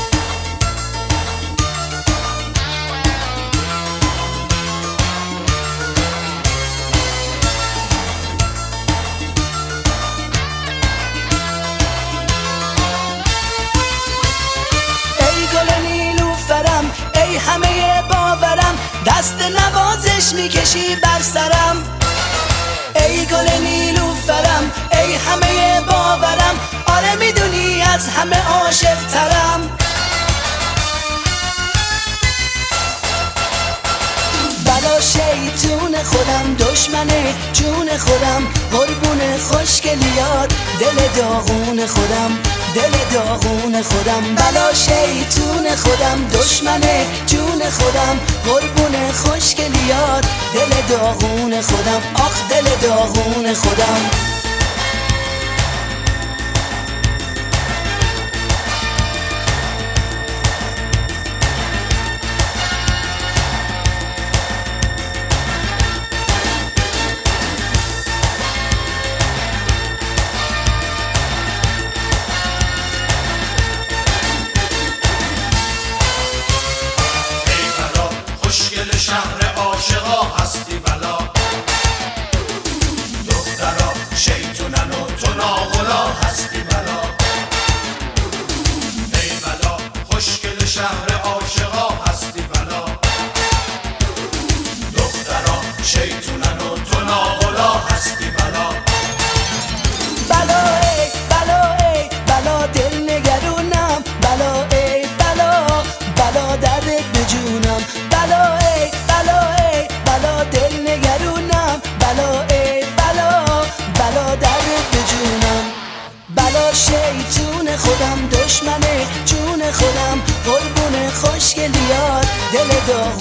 آتش 20.26 20.34
می‌کشی 20.34 20.96
بر 20.96 21.20
سرم. 21.22 21.84
ای 22.96 23.26
گل 23.26 23.64
نیلوفرم 23.64 24.72
ای 24.92 25.16
همه 25.16 25.82
باورم. 25.82 26.60
آره 26.86 27.16
می‌دونی 27.16 27.82
از 27.82 28.08
همه 28.08 28.48
عاشق 28.48 28.98
ترم 29.14 29.70
ستون 35.58 35.96
خودم 36.04 36.56
دشمنه 36.60 37.34
جون 37.54 37.98
خودم 37.98 38.44
قربون 38.72 39.38
خوشگلیات 39.38 40.54
دل 40.80 41.22
داغون 41.22 41.88
خودم 41.88 42.40
دل 42.76 42.92
داغون 43.14 43.82
خودم. 43.82 44.36
بلا 44.36 44.74
شیطون 44.74 45.76
خودم 45.76 46.28
دشمنه 46.34 47.06
جون 47.28 47.70
خودم 47.70 48.20
قربون 48.46 49.12
خوشگلی 49.12 49.94
دل 50.54 50.96
داغون 50.96 51.62
خودم 51.62 52.02
آخ 52.16 52.50
دل 52.50 52.88
داغون 52.88 53.54
خودم. 53.54 54.35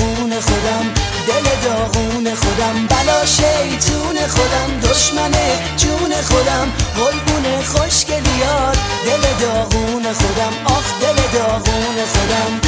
خون 0.05 0.41
خودم 0.41 0.93
دل 1.29 1.69
داغون 1.69 2.35
خودم 2.35 2.87
بلا 2.87 3.27
شیطون 3.27 4.17
خودم 4.29 4.81
دشمنه 4.83 5.77
جون 5.77 6.13
خودم 6.23 6.73
حلبون 6.97 7.63
خوشگلیار 7.65 8.77
دل 9.07 9.47
داغون 9.47 10.13
خودم 10.13 10.53
آخ 10.65 10.85
دل 11.01 11.39
داغون 11.39 11.97
خودم. 12.13 12.61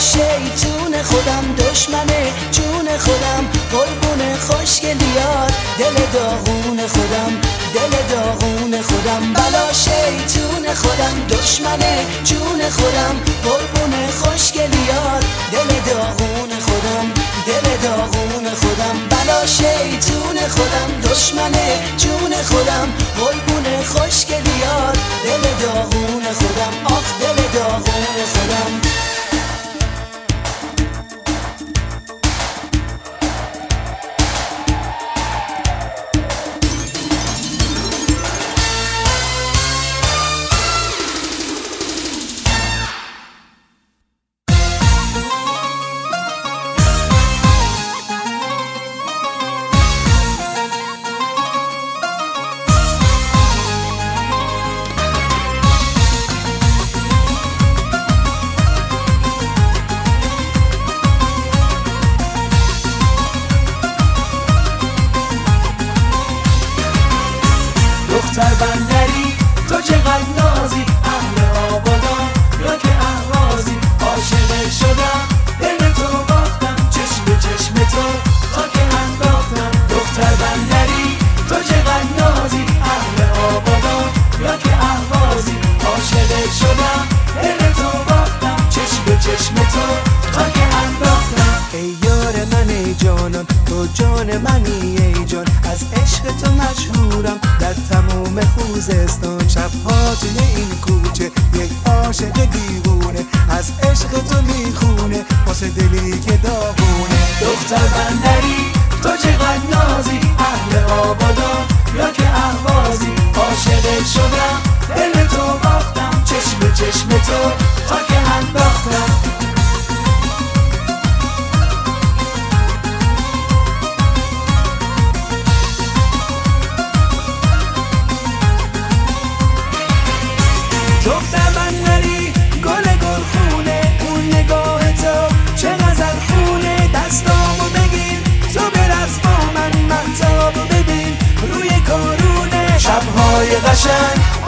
شیطون 0.00 1.02
خودم 1.02 1.54
دشمنه 1.58 2.32
جون 2.52 2.98
خودم 2.98 3.46
قربون 3.72 4.38
خوشگلیات 4.38 5.52
دل 5.78 5.94
داغون 6.12 6.86
خودم 6.86 7.40
دل 7.74 8.14
داغون 8.14 8.82
خودم. 8.82 9.32
بلا 9.32 9.72
شیطون 9.72 10.74
خودم 10.74 11.26
دشمنه 11.30 12.06
جون 12.24 12.70
خودم 12.70 13.16
قربون 13.44 14.10
خوشگلیات 14.10 15.24
دل 15.52 15.92
داغون 15.92 16.50
خودم 16.66 17.06
دل 17.46 17.76
داغون 17.82 18.54
خودم. 18.54 19.08
بلا 19.10 19.46
شیطون 19.46 20.48
خودم 20.48 21.10
دشمنه 21.10 21.68
جون 21.96 22.32
خودم 22.42 22.88
قربون 23.18 23.84
خوشگلیات 23.84 24.98
دل 25.24 25.66
داغون 25.66 26.22
خودم 26.22 26.72
آخ 26.84 27.04
دل 27.20 27.58
داغون 27.58 28.16
خودم. 28.34 29.17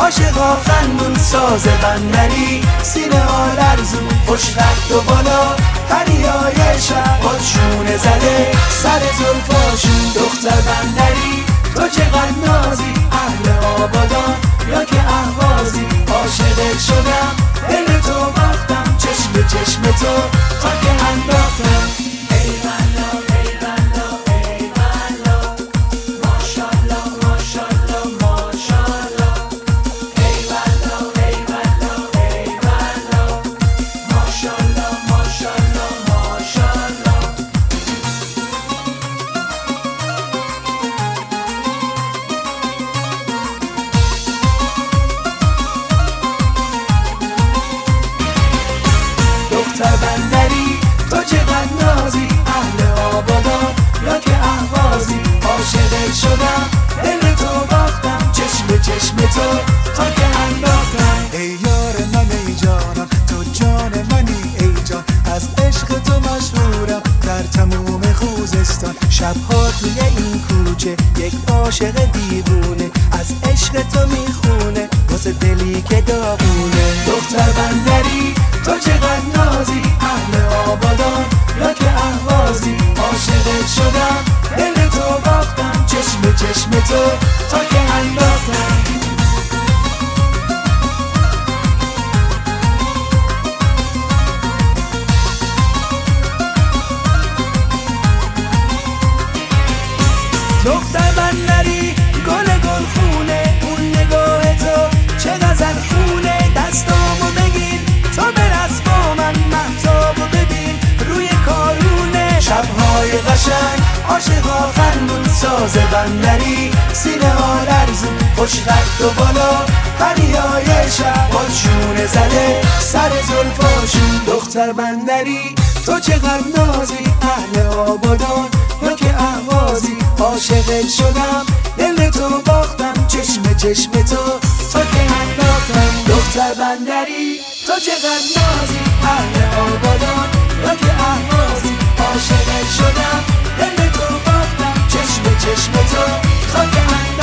عاشقا 0.00 0.56
خندون 0.66 1.14
ساز 1.18 1.62
بندری. 1.82 2.62
سینه 2.82 3.20
ها 3.20 3.46
لرزون 3.54 4.08
خط 4.36 4.92
و 4.92 5.00
بالا. 5.00 5.56
هریای 5.90 6.80
شب 6.80 7.20
بادشونه 7.22 7.96
زده. 7.96 8.52
سر 8.82 9.00
زلفاشون 9.18 10.12
دختر 10.14 10.60
بندری. 10.60 11.44
تو 11.74 11.88
چقدر 11.88 12.30
نازی 12.46 12.94
اهل 13.12 13.64
آبادان. 13.64 14.36
یا 14.70 14.84
که 14.84 15.00
اهوازی 15.00 15.86
عاشقت 16.14 16.80
شدم. 16.86 17.32
دل 17.68 18.00
تو 18.00 18.14
باختم 18.14 18.96
چشم 18.98 19.46
چشم 19.46 19.82
تو. 19.82 20.14
تا 20.62 20.70
که 20.82 21.04
انداختم. 21.04 22.09
خندون 114.80 115.24
ساز 115.28 115.72
بندری 115.92 116.70
سینه 116.92 117.30
ها 117.30 117.64
لرزون 117.64 118.18
خوش 118.36 118.60
خط 118.60 119.00
و 119.00 119.10
بالا 119.10 119.64
هریای 120.00 120.90
شب 120.90 121.30
بادشونه 121.32 122.06
زده 122.06 122.60
سر 122.80 123.10
زلفاشون 123.10 124.20
دختر 124.26 124.72
بندری. 124.72 125.54
تو 125.86 126.00
چقدر 126.00 126.44
نازی 126.56 127.04
اهل 127.22 127.66
آبادان 127.66 128.48
یا 128.82 128.96
که 128.96 129.14
اهوازی 129.22 129.96
عاشقت 130.18 130.88
شدم 130.98 131.46
دل 131.78 132.10
تو 132.10 132.28
باختم 132.46 133.06
چشم 133.08 133.54
چشم 133.56 133.90
تو 133.90 134.16
تا 134.72 134.80
که 134.80 135.00
انداختم 135.20 135.92
دختر 136.08 136.54
بندری. 136.54 137.40
تو 137.66 137.72
چقدر 137.86 138.26
نازی 138.36 138.80
اهل 139.02 139.58
آبادان 139.60 140.28
یا 140.62 140.74
که 140.74 140.92
اهوازی 140.92 141.74
عاشقت 141.98 142.70
شدم. 142.78 143.24
تو 143.26 143.29
چشم 145.50 145.72
تو 145.72 146.04
تا 146.52 146.66
که 146.66 147.19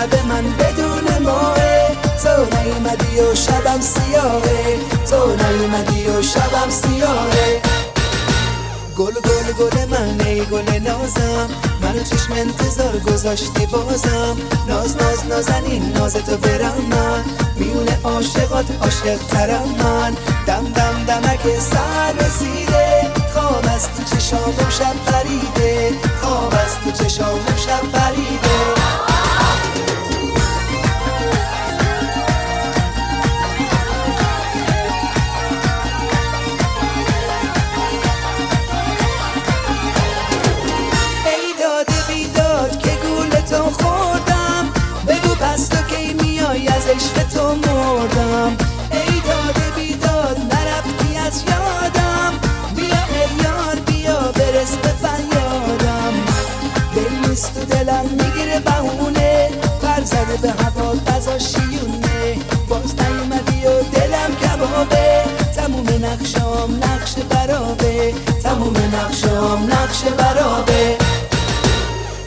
شب 0.00 0.26
من 0.26 0.44
بدون 0.58 1.22
ماه 1.22 1.56
تو 2.22 2.56
نیومدی 2.56 3.20
و 3.20 3.34
شبم 3.34 3.80
سیاهه. 3.80 4.78
تو 5.10 5.26
نیومدی 5.26 6.06
و 6.06 6.22
شبم 6.22 6.70
سیاهه. 6.70 7.62
گل 8.96 9.12
گل 9.12 9.52
گل 9.58 9.88
من 9.88 10.26
ای 10.26 10.40
گل 10.40 10.78
نازم. 10.78 11.50
منو 11.82 12.02
چشم 12.02 12.32
انتظار 12.32 12.98
گذاشتی 12.98 13.66
بازم. 13.66 14.36
ناز 14.68 14.96
ناز 14.96 15.26
نازنین 15.26 15.92
ناز 15.92 16.14
تو 16.14 16.36
برم 16.36 16.82
من. 16.90 17.24
میونه 17.56 17.98
عاشقات 18.04 18.66
عاشق 18.82 19.18
ترم 19.30 19.74
من. 19.78 20.16
دم 20.46 20.72
دم 20.72 21.04
دمک 21.06 21.58
سر 21.58 22.12
رسیده. 22.12 23.10
خواب 23.34 23.64
از 23.74 23.88
تو 23.88 24.16
چشامم 24.16 24.70
شب 24.70 25.12
پریده. 25.12 25.90
خواب 26.22 26.54
از 26.54 26.74
تو 26.84 27.04
چشامم 27.04 27.56
شب 27.56 27.92
پریده. 27.92 28.79
نقش 69.90 70.02
برابه. 70.02 70.96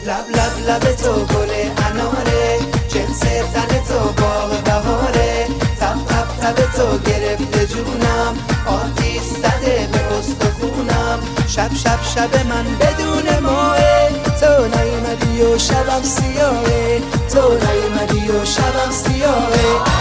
لب 0.06 0.26
لب 0.36 0.68
لب 0.68 0.96
تو 0.96 1.12
گل 1.12 1.50
اناره. 1.86 2.58
جنس 2.88 3.20
تن 3.20 3.78
تو 3.88 3.98
باغ 3.98 4.50
بهاره. 4.64 5.46
تب 5.80 5.96
تب 6.08 6.28
تب 6.40 6.72
تو 6.76 6.98
گرفته 7.10 7.66
جونم. 7.66 8.34
آتیش 8.66 9.22
زده 9.22 9.88
به 9.92 10.50
خونم 10.60 11.18
شب 11.48 11.74
شب 11.74 11.98
شب 12.14 12.46
من 12.46 12.64
بدون 12.80 13.38
ماه 13.42 13.78
تو 14.40 14.66
نیومدی 14.66 15.42
و 15.42 15.58
شبم 15.58 16.02
سیاهه. 16.02 17.02
تو 17.32 17.48
نیومدی 17.48 18.28
و 18.28 18.44
شبم 18.44 18.90
سیاهه. 18.90 19.93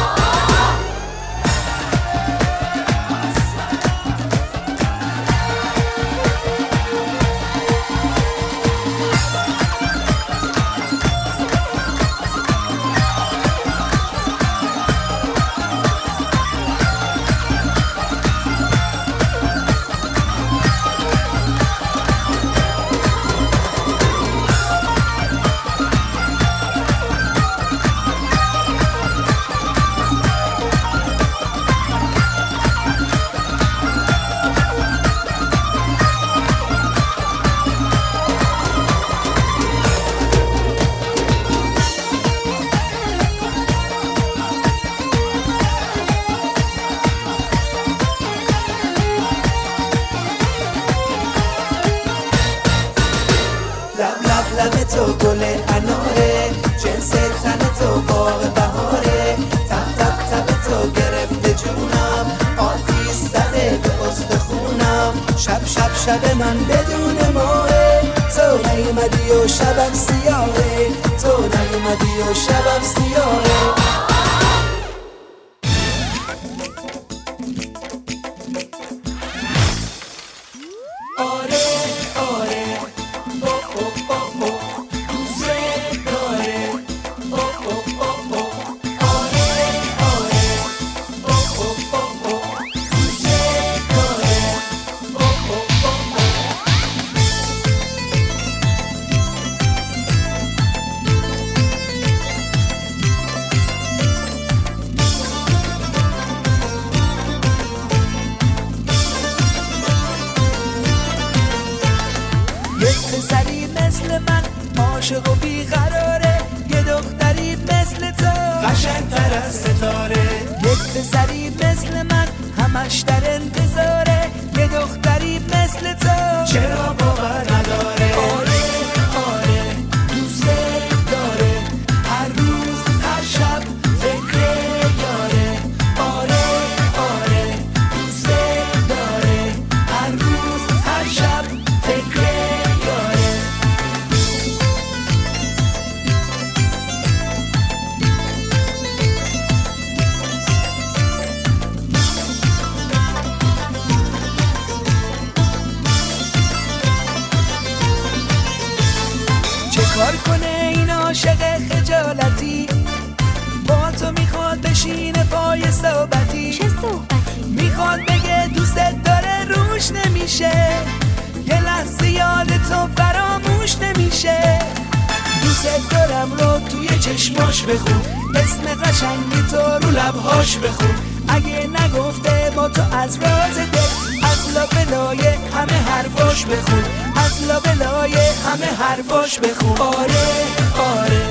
من 66.33 66.57
بدون 66.69 67.33
ماه. 67.33 67.69
تو 68.35 68.69
نیومدی 68.69 69.31
و 69.31 69.47
شبم 69.47 69.93
سیاهه. 69.93 70.87
تو 71.21 71.41
نیومدی 71.41 72.31
و 72.31 72.33
شبم 72.33 72.83
سیاهه. 72.83 73.82
عاشق 115.03 115.29
و 115.29 115.35
بیقراره. 115.35 116.37
یه 116.69 116.83
دختری 116.83 117.55
مثل 117.55 118.11
تو. 118.11 118.29
قشنگتر 118.67 119.37
از 119.45 119.55
ستاره. 119.55 120.27
یک 120.63 120.79
پسری 120.79 121.49
مثل 121.49 122.03
من 122.03 122.27
همش 122.57 122.99
در 122.99 123.33
انتظاره. 123.33 124.21
یه 124.57 124.67
دختری 124.67 125.39
مثل 125.39 125.93
تو. 125.93 126.53
چرا 126.53 126.93
باور 126.93 127.52
چشماش 177.13 177.63
بخون. 177.63 178.01
اسم 178.35 178.63
قشنگی 178.83 179.41
تو 179.51 179.57
رو 179.57 179.91
لبهاش 179.91 180.57
بخون. 180.57 180.95
اگه 181.27 181.67
نگفته 181.67 182.51
با 182.55 182.69
تو 182.69 182.81
از 182.81 183.15
راز 183.15 183.57
دل 183.57 184.23
از 184.23 184.55
لابلای 184.55 185.27
همه 185.27 185.73
حرفاش 185.73 186.45
بخون. 186.45 186.83
از 187.15 187.43
لابلای 187.47 188.13
همه 188.15 188.65
حرفاش 188.79 189.39
بخون. 189.39 189.77
آره 189.77 190.25
آره. 190.77 191.22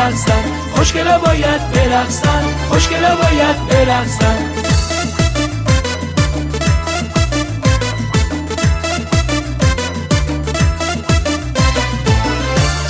برقصن 0.00 0.42
خوشگلا 0.74 1.18
باید 1.18 1.70
برقصن 1.72 2.42
خوشگلا 2.68 3.16
باید 3.16 3.68
برقصن 3.68 4.38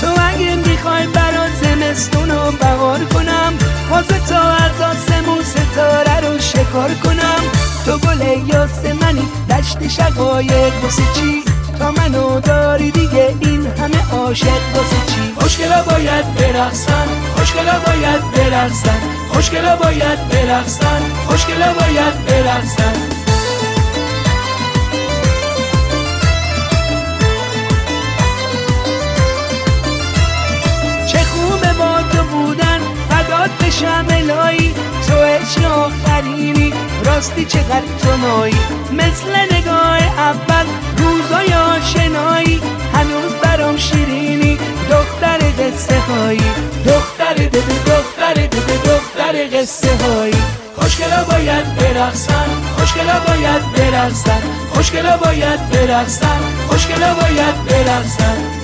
تو 0.01 0.07
اگه 0.07 0.55
می‌خوای 0.55 1.07
برات 1.07 1.51
زمستون 1.63 2.31
رو 2.31 2.53
بهار 2.53 3.05
کنم 3.05 3.53
باز 3.91 4.07
تا 4.29 4.41
از 4.41 4.81
آسمون 4.81 5.43
ستاره 5.45 6.21
رو 6.21 6.39
شکار 6.39 6.95
کنم. 7.05 7.43
تو 7.87 7.99
گل 7.99 8.49
یاس 8.49 8.85
منی 9.03 9.29
دشت 9.51 9.89
شقایق 9.89 10.73
واسه 10.83 11.03
چی؟ 11.15 11.60
تا 11.81 11.91
منو 11.91 12.41
داری 12.41 12.91
دیگه 12.91 13.35
این 13.41 13.67
همه 13.67 14.13
عاشق 14.13 14.77
واسه 14.77 14.97
چی؟ 15.07 15.35
خوشگلا 15.41 15.83
باید 15.83 16.35
برقصن 16.35 17.07
خوشگلا 17.37 17.79
باید 17.87 18.31
برقصن 18.33 19.01
خوشگلا 19.33 19.77
باید 19.77 20.29
برقصن 20.29 21.03
خوشگلا 21.27 21.73
باید 21.73 22.25
برقصن. 22.27 23.20
رد 33.51 33.71
شم 33.71 34.07
الهی 34.11 34.75
تو 35.09 35.15
عشق 35.15 35.73
آخرینی 35.73 36.73
راستی 37.05 37.45
چقدر 37.45 37.83
تو 38.03 38.17
مایی 38.17 38.57
مثل 38.93 39.57
نگاه 39.57 39.99
اول 39.99 40.67
روزای 40.97 41.55
آشنایی. 41.55 42.61
هنوز 42.95 43.33
برام 43.43 43.77
شیرینی. 43.77 44.59
دختر 44.91 45.39
قصه 45.39 45.99
هایی. 45.99 46.43
دختر 46.87 47.35
دده 47.35 47.59
دختر 47.87 48.35
دده 48.35 48.77
دختر 48.77 49.59
قصه 49.59 49.89
هایی. 49.97 50.35
خوشگلا 50.77 51.25
باید 51.25 51.77
برخصن 51.77 52.49
خوشگلا 52.77 53.21
باید 53.27 53.73
برخصن 53.73 54.43
خوشگلا 54.75 55.17
باید 55.17 55.71
برخصن 55.71 56.41
خوشگلا 56.69 57.15
باید 57.15 57.65
برقصن 57.65 58.60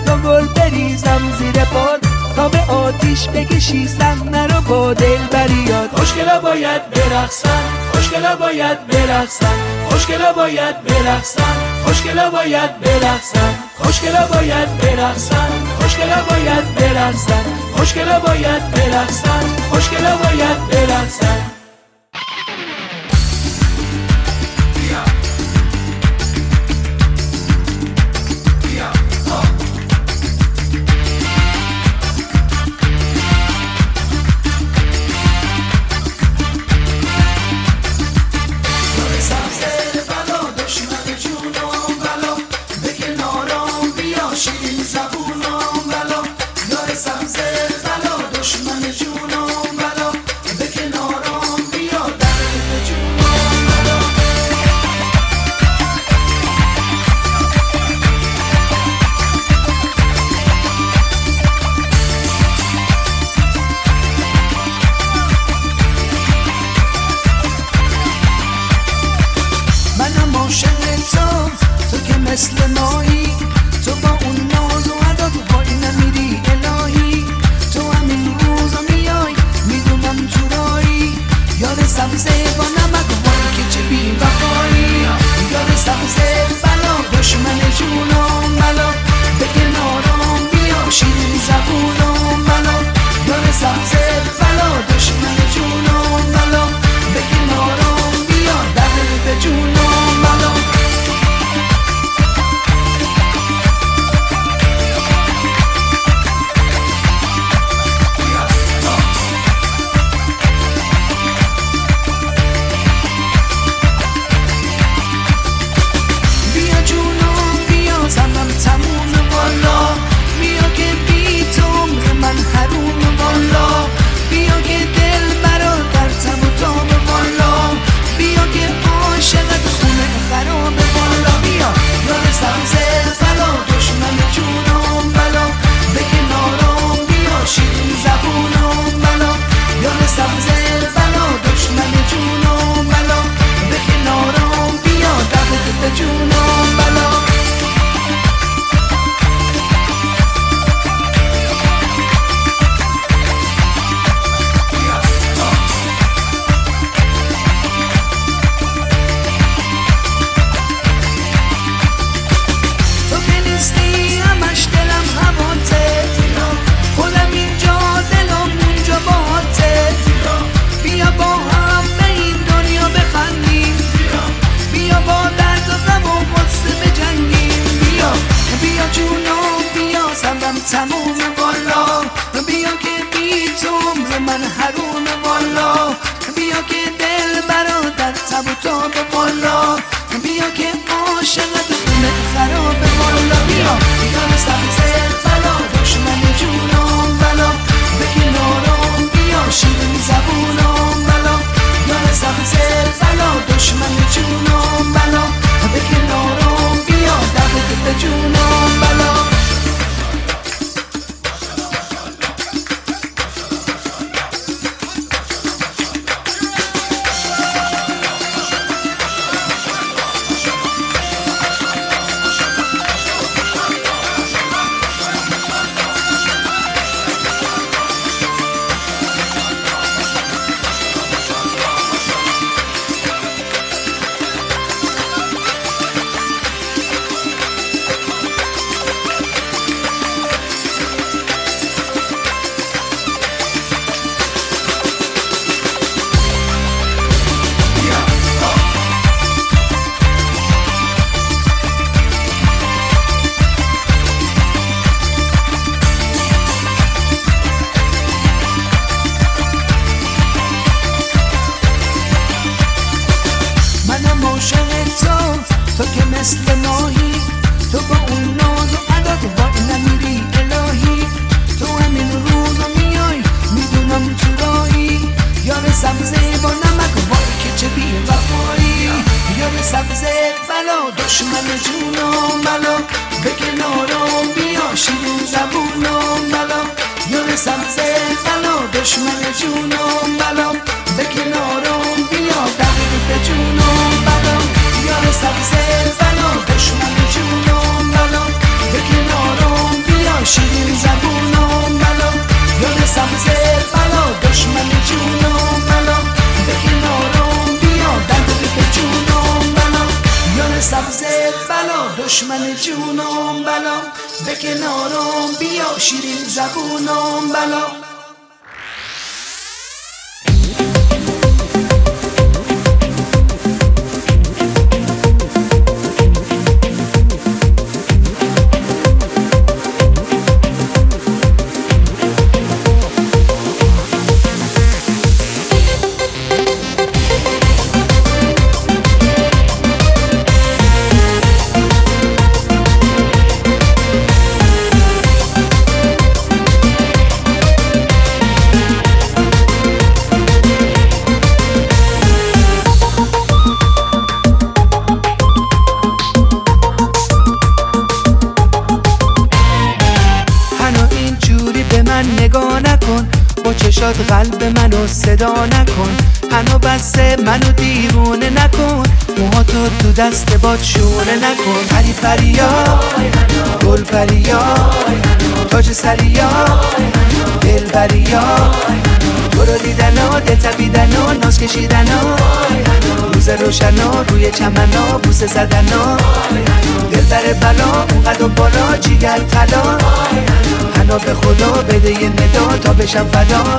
مثل 0.00 0.20
گل 0.22 0.46
بریزم 0.46 1.20
زیر 1.38 1.64
پاد 1.64 2.00
تا 2.36 2.48
به 2.48 2.58
آتیش 2.72 3.28
بکشی 3.28 3.88
سحنه 3.88 4.46
رو 4.46 4.60
با 4.60 4.94
دل 4.94 5.18
بریاد 5.32 5.90
خوشگلا 5.96 6.40
باید 6.40 6.90
برخصن 6.90 7.62
خوشگلا 7.92 8.36
باید 8.36 8.86
برخصن 8.86 9.54
خوشگلا 9.90 10.32
باید 10.32 10.82
برخصن 10.82 11.56
خوشگلا 11.84 12.30
باید 12.30 12.80
برخصن 12.80 13.54
خوشگلا 13.78 14.26
باید 14.26 14.78
برخصن 14.78 15.50
خوشگلا 15.80 16.22
باید 16.30 16.74
برخصن 16.74 17.44
خوشگلا 17.76 18.20
باید 18.20 18.70
برخصن 18.70 19.44
خوشگلا 19.70 20.16
باید 20.16 20.68
برخصن 20.68 21.49
باش 281.10 281.22
من 281.22 281.56
جونم 281.64 282.40
بلا 282.44 282.76
به 283.22 283.30
کنارم 283.30 284.26
بیا 284.34 284.74
شیرین 284.74 285.18
زبونم 285.26 286.30
بلا. 286.32 286.60
یار 287.10 287.36
سبزه 287.36 287.94
بلا 288.24 288.80
دشمن 288.80 289.22
جونم 289.40 290.16
بلا 290.18 290.48
به 290.96 291.04
کنارم 291.04 291.96
بیا 292.10 292.42
دقیق 292.58 293.22
جونم 293.26 293.90
بلا. 294.06 294.36
یار 294.86 295.12
سبزه 295.12 295.94
بلا 296.00 296.54
دشمن 296.54 296.96
جونم 297.14 297.90
بلا 297.90 298.24
به 298.72 298.80
کنارم 298.88 299.82
بیا 299.86 300.24
شیرین 300.24 300.74
زبونم 300.74 301.78
بلا. 301.78 302.10
یار 302.62 302.86
سبزه 302.86 303.58
بلا 303.72 303.79
دشمن 312.10 312.54
جونم 312.54 313.42
بلا 313.44 313.80
به 314.26 314.34
کنارم 314.36 315.32
بیا 315.40 315.78
شیرین 315.78 316.24
زبونم 316.24 317.32
بلا. 317.32 317.79
دل 381.40 381.46
و 381.46 381.48
ناز 381.48 381.52
کشیدن 381.52 381.86
روز 383.14 383.28
روشنا 383.28 384.02
روی 384.08 384.30
چمنا 384.30 384.98
بوسه 385.02 385.26
زدن 385.26 385.66
دل 386.92 387.02
در 387.02 387.32
بلا 387.32 387.86
اونقدر 387.90 388.26
بالا 388.26 388.76
جیگر 388.76 389.18
طلا. 389.18 389.78
حنا 390.76 390.98
به 390.98 391.14
خدا 391.14 391.62
بده 391.62 391.90
یه 391.90 392.08
ندا 392.08 392.58
تا 392.58 392.72
بشم 392.72 393.08
فدا. 393.12 393.58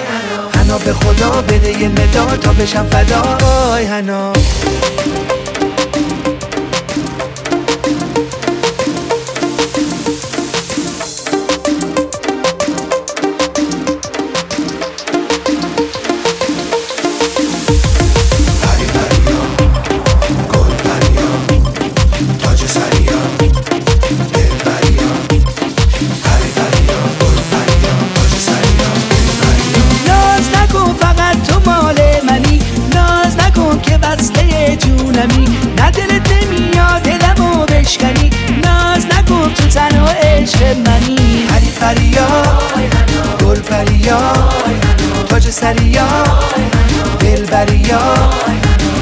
به 0.77 0.93
خدا 0.93 1.41
بده 1.41 1.81
یه 1.81 1.87
ندا 1.87 2.37
تا 2.37 2.53
بشم 2.53 2.87
فدا. 2.91 3.37
آی 3.71 3.85
هنا. 3.85 4.33
دل 47.65 47.75
بریا 47.75 48.29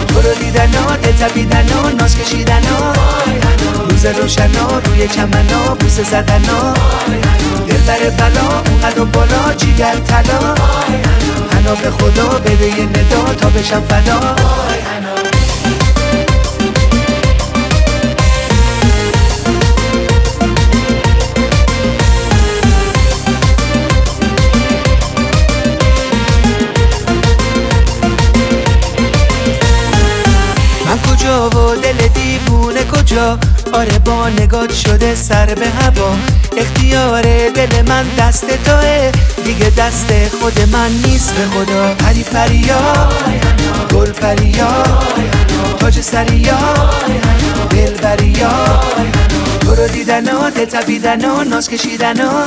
تو 0.08 0.22
رو 0.22 0.36
دیدن 0.36 0.74
ها 0.74 0.96
دل 0.96 1.12
تبیدن 1.12 1.70
ها 1.70 1.90
ناز 1.90 2.18
کشیدن 2.18 2.64
ها 2.64 2.94
روز 3.90 4.06
روشنا 4.06 4.80
روی 4.86 5.08
چمنا 5.08 5.76
بوسه 5.80 6.04
زدن 6.04 6.46
ها 6.46 6.74
دل 7.68 7.78
بر 7.78 8.10
بلا 8.10 8.64
اونقدر 8.72 9.04
بالا 9.04 9.54
جیگر 9.58 9.96
طلا. 9.96 10.56
هنا 11.54 11.76
به 11.76 11.92
خدا 11.92 12.40
بده 12.40 12.68
یه 12.68 12.86
ندا 12.86 13.34
تا 13.34 13.50
بشم 13.50 13.82
فدا 13.90 14.36
کجا؟ 33.10 33.40
آره 33.74 34.00
با 34.00 34.30
نگات 34.30 34.74
شده 34.74 35.16
سر 35.16 35.46
به 35.46 35.70
هوا. 35.70 36.16
اختیار 36.58 37.22
دل 37.50 37.82
من 37.88 38.06
دست 38.20 38.46
توه. 38.64 39.12
دیگه 39.46 39.72
دست 39.78 40.14
خود 40.42 40.60
من 40.72 40.92
نیست 41.06 41.34
به 41.34 41.46
خدا. 41.46 41.94
پری 41.94 42.24
پریا 42.24 43.10
گل 43.94 44.12
پریا 44.12 44.84
تاج 45.80 46.02
سریا 46.02 46.58
دل 47.70 47.94
بریا 47.94 48.82
تو 49.60 49.76
رو 49.76 49.88
دیدن 49.88 50.28
ها 50.28 50.50
دل 50.50 50.66
تبیدن 50.66 51.26
ها 51.26 51.44
ناز 51.44 51.70
کشیدن 51.70 52.20
ها 52.20 52.46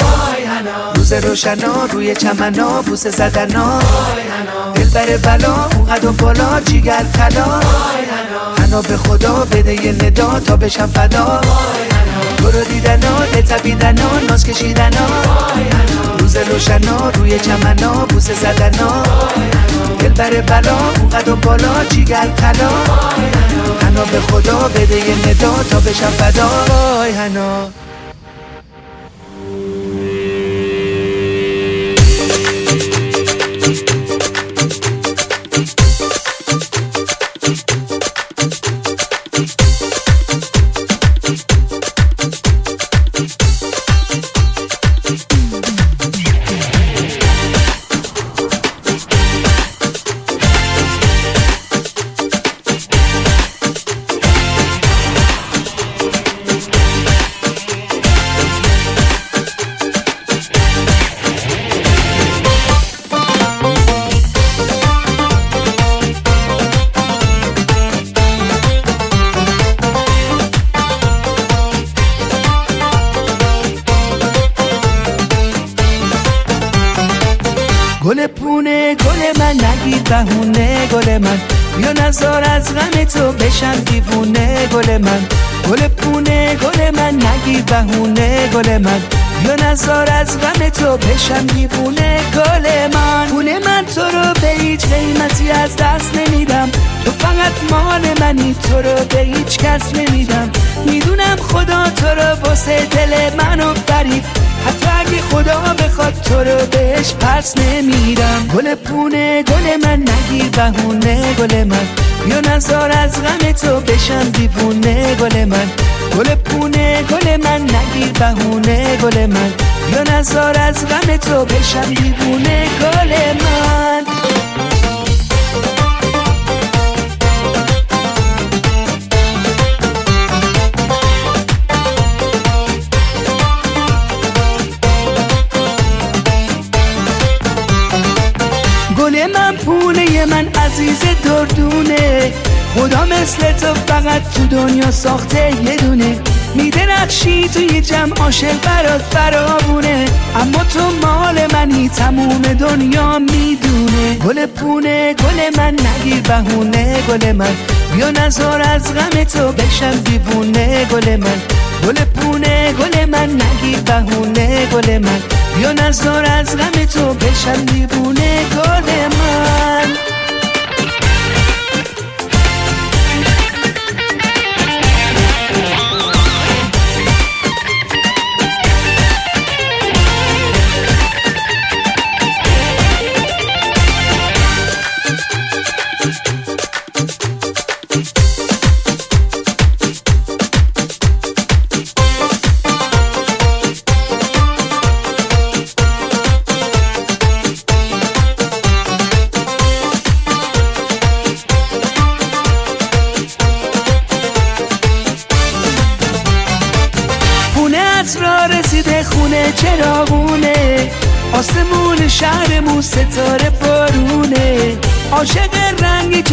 روز 0.94 1.12
روشنا 1.12 1.84
روی 1.92 2.14
چمنا 2.14 2.82
بوسه 2.82 3.10
زدن 3.10 3.56
ها 3.56 3.78
دل 4.74 4.88
بر 4.88 5.16
بلا 5.16 5.68
اونقدر 5.76 6.08
بالا 6.08 6.60
جیگر 6.60 7.04
طلا. 7.12 7.60
منو 8.72 8.82
به 8.82 8.96
خدا 8.96 9.44
بده 9.52 9.84
یه 9.84 9.92
ندا 9.92 10.40
تا 10.40 10.56
بشم 10.56 10.86
فدا. 10.86 11.40
تو 12.36 12.50
رو 12.50 12.64
دیدن 12.64 13.02
ها 13.02 13.40
تبیدن 13.42 13.98
ها 13.98 14.18
ناز 14.28 14.44
کشیدن 14.44 14.92
ها. 14.92 15.06
روز 16.18 16.36
روشنا 16.36 17.10
روی 17.10 17.40
چمنا 17.40 18.06
بوسه 18.08 18.34
زدن 18.34 18.74
ها. 18.74 19.02
دل 19.98 20.08
بر 20.08 20.40
بلا 20.40 20.76
اونقدر 20.98 21.34
بالا 21.34 21.84
جیگر 21.84 22.26
طلا. 22.36 22.70
هنا 23.82 24.04
به 24.04 24.20
خدا 24.20 24.68
بده 24.68 24.96
یه 24.96 25.28
ندا 25.28 25.62
تا 25.70 25.80
بشم 25.80 26.10
فدا. 26.10 26.48
وای 26.68 27.12
هنا. 27.12 27.68
گل 111.42 111.64
من. 111.64 111.86
یا 112.26 112.40
نزار 112.40 112.90
از 112.90 113.22
غم 113.22 113.52
تو 113.52 113.80
بشم 113.80 114.30
دیوونه 114.30 115.14
گل 115.14 115.44
من. 115.44 115.68
گل 116.16 116.34
پونه 116.34 117.02
گل 117.02 117.36
من 117.36 117.62
نگیر 117.62 118.12
بهونه 118.12 118.96
گل 118.96 119.26
من. 119.26 119.52
یا 119.92 120.02
نزار 120.02 120.58
از 120.58 120.86
غم 120.88 121.16
تو 121.16 121.44
بشم 121.44 121.94
دیوونه 121.94 122.66
گل 122.80 123.42
من. 123.42 123.81
عاشق 148.32 148.60
برات 148.62 149.02
فرابونه 149.02 150.04
اما 150.36 150.64
تو 150.64 150.80
مال 151.02 151.46
منی 151.52 151.88
تموم 151.88 152.42
دنیا 152.42 153.18
می‌دونه. 153.18 154.14
گل 154.26 154.46
پونه 154.46 155.14
گل 155.14 155.56
من 155.58 155.76
نگیر 155.86 156.20
بهونه 156.20 157.02
گل 157.08 157.32
من. 157.32 157.56
بیا 157.94 158.10
نزار 158.10 158.62
از 158.62 158.94
غم 158.94 159.24
تو 159.24 159.52
بشم 159.52 159.90
دیوونه 159.90 160.84
گل 160.84 161.16
من. 161.16 161.40
گل 161.86 162.04
پونه 162.04 162.72
گل 162.72 163.04
من 163.04 163.30
نگیر 163.30 163.80
بهونه 163.80 164.66
گل 164.66 164.98
من. 164.98 165.20
بیا 165.56 165.72
نزار 165.72 166.24
از 166.24 166.56
غم 166.56 166.84
تو 166.84 167.14
بشم 167.14 167.64
دیوونه 167.64 168.44
گل 168.56 169.08
من. 169.18 170.11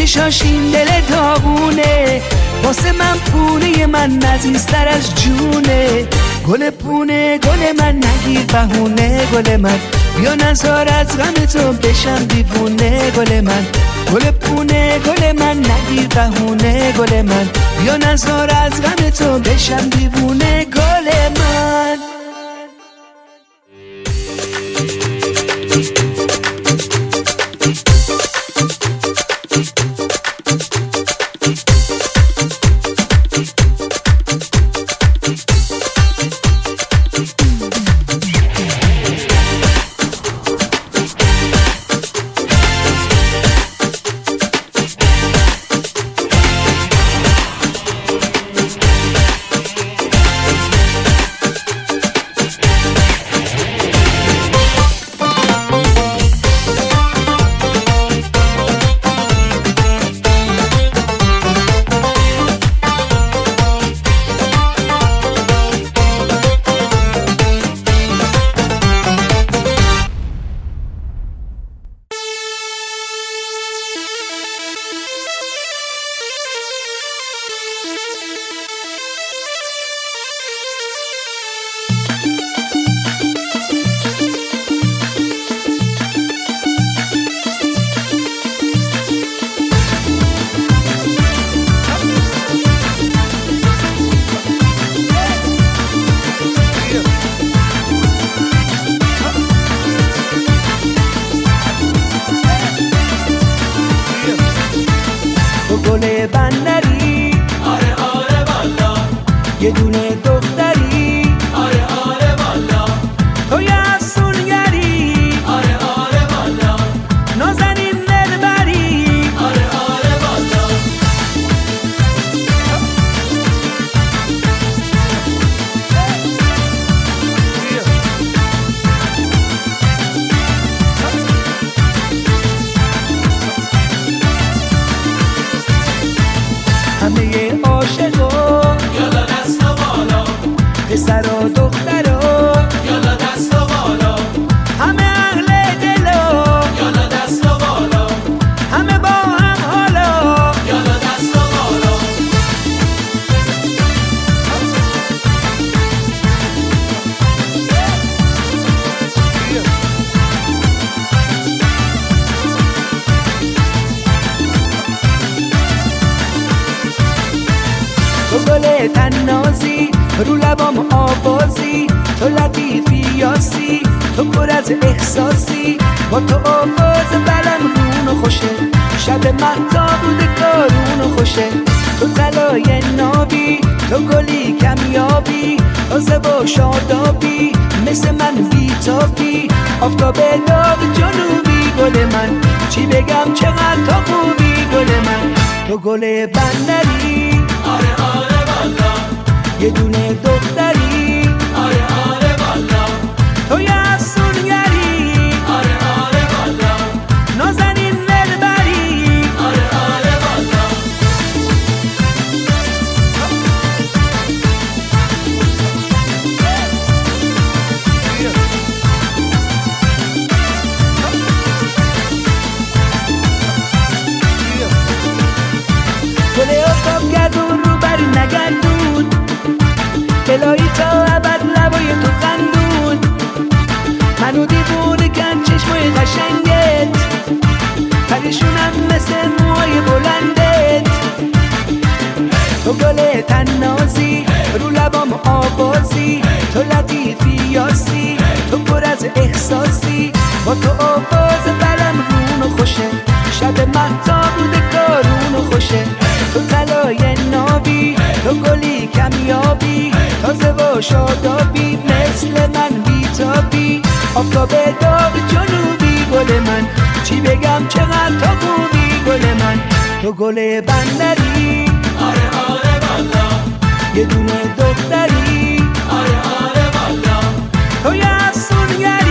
رنگ 0.10 0.30
چشاشین 0.30 0.72
دل 0.72 1.02
داغونه. 1.10 2.22
واسه 2.64 2.92
من 2.92 3.18
پونه 3.18 3.86
من 3.86 4.10
نزیستر 4.10 4.88
از 4.88 5.16
جونه. 5.16 6.08
گل 6.48 6.70
پونه 6.70 7.38
گل 7.38 7.72
من 7.80 7.96
نگیر 7.96 8.46
بهونه. 8.46 9.26
گل 9.34 9.58
من 9.58 9.80
بیا 10.18 10.36
نزار 10.36 10.88
از 10.90 11.18
غم 11.18 11.46
تو 11.46 11.74
بشم 11.74 12.26
دیوونه. 12.26 13.12
گل 13.12 13.42
من 13.42 13.66
گل 14.14 14.32
پونه 14.32 15.00
گل 15.00 15.32
من 15.32 15.58
نگیر 15.58 16.08
بهونه. 16.08 16.92
گل 16.92 17.22
من 17.22 17.50
بیا 17.82 17.98
نزار 17.98 18.50
از 18.50 18.82
غم 18.82 19.10
تو 19.10 19.40
بشم 19.40 19.90
دیوونه. 19.90 20.66
گل 20.66 21.40
من. 21.40 21.89
شادابی 260.82 261.78
مثل 261.86 262.32
من 262.32 262.82
بیتابی. 262.86 263.82
آفتاب 264.16 264.50
داغ 264.82 265.14
جنوبی 265.32 266.06
گل 266.14 266.40
من. 266.40 266.68
چی 267.04 267.22
بگم 267.22 267.68
چقدر 267.70 268.20
تا 268.22 268.28
خوبی 268.28 268.90
گل 269.08 269.34
من. 269.34 269.60
تو 270.02 270.12
گل 270.12 270.62
بندری. 270.62 271.66
آره 272.02 272.30
آره 272.50 272.80
والا. 272.86 273.30
یه 273.96 274.06
دونه 274.06 274.42
دختری. 274.58 275.64
آره 275.92 276.20
آره 276.46 276.66
والا. 276.76 277.20
تو 277.84 277.96
یه 277.96 279.09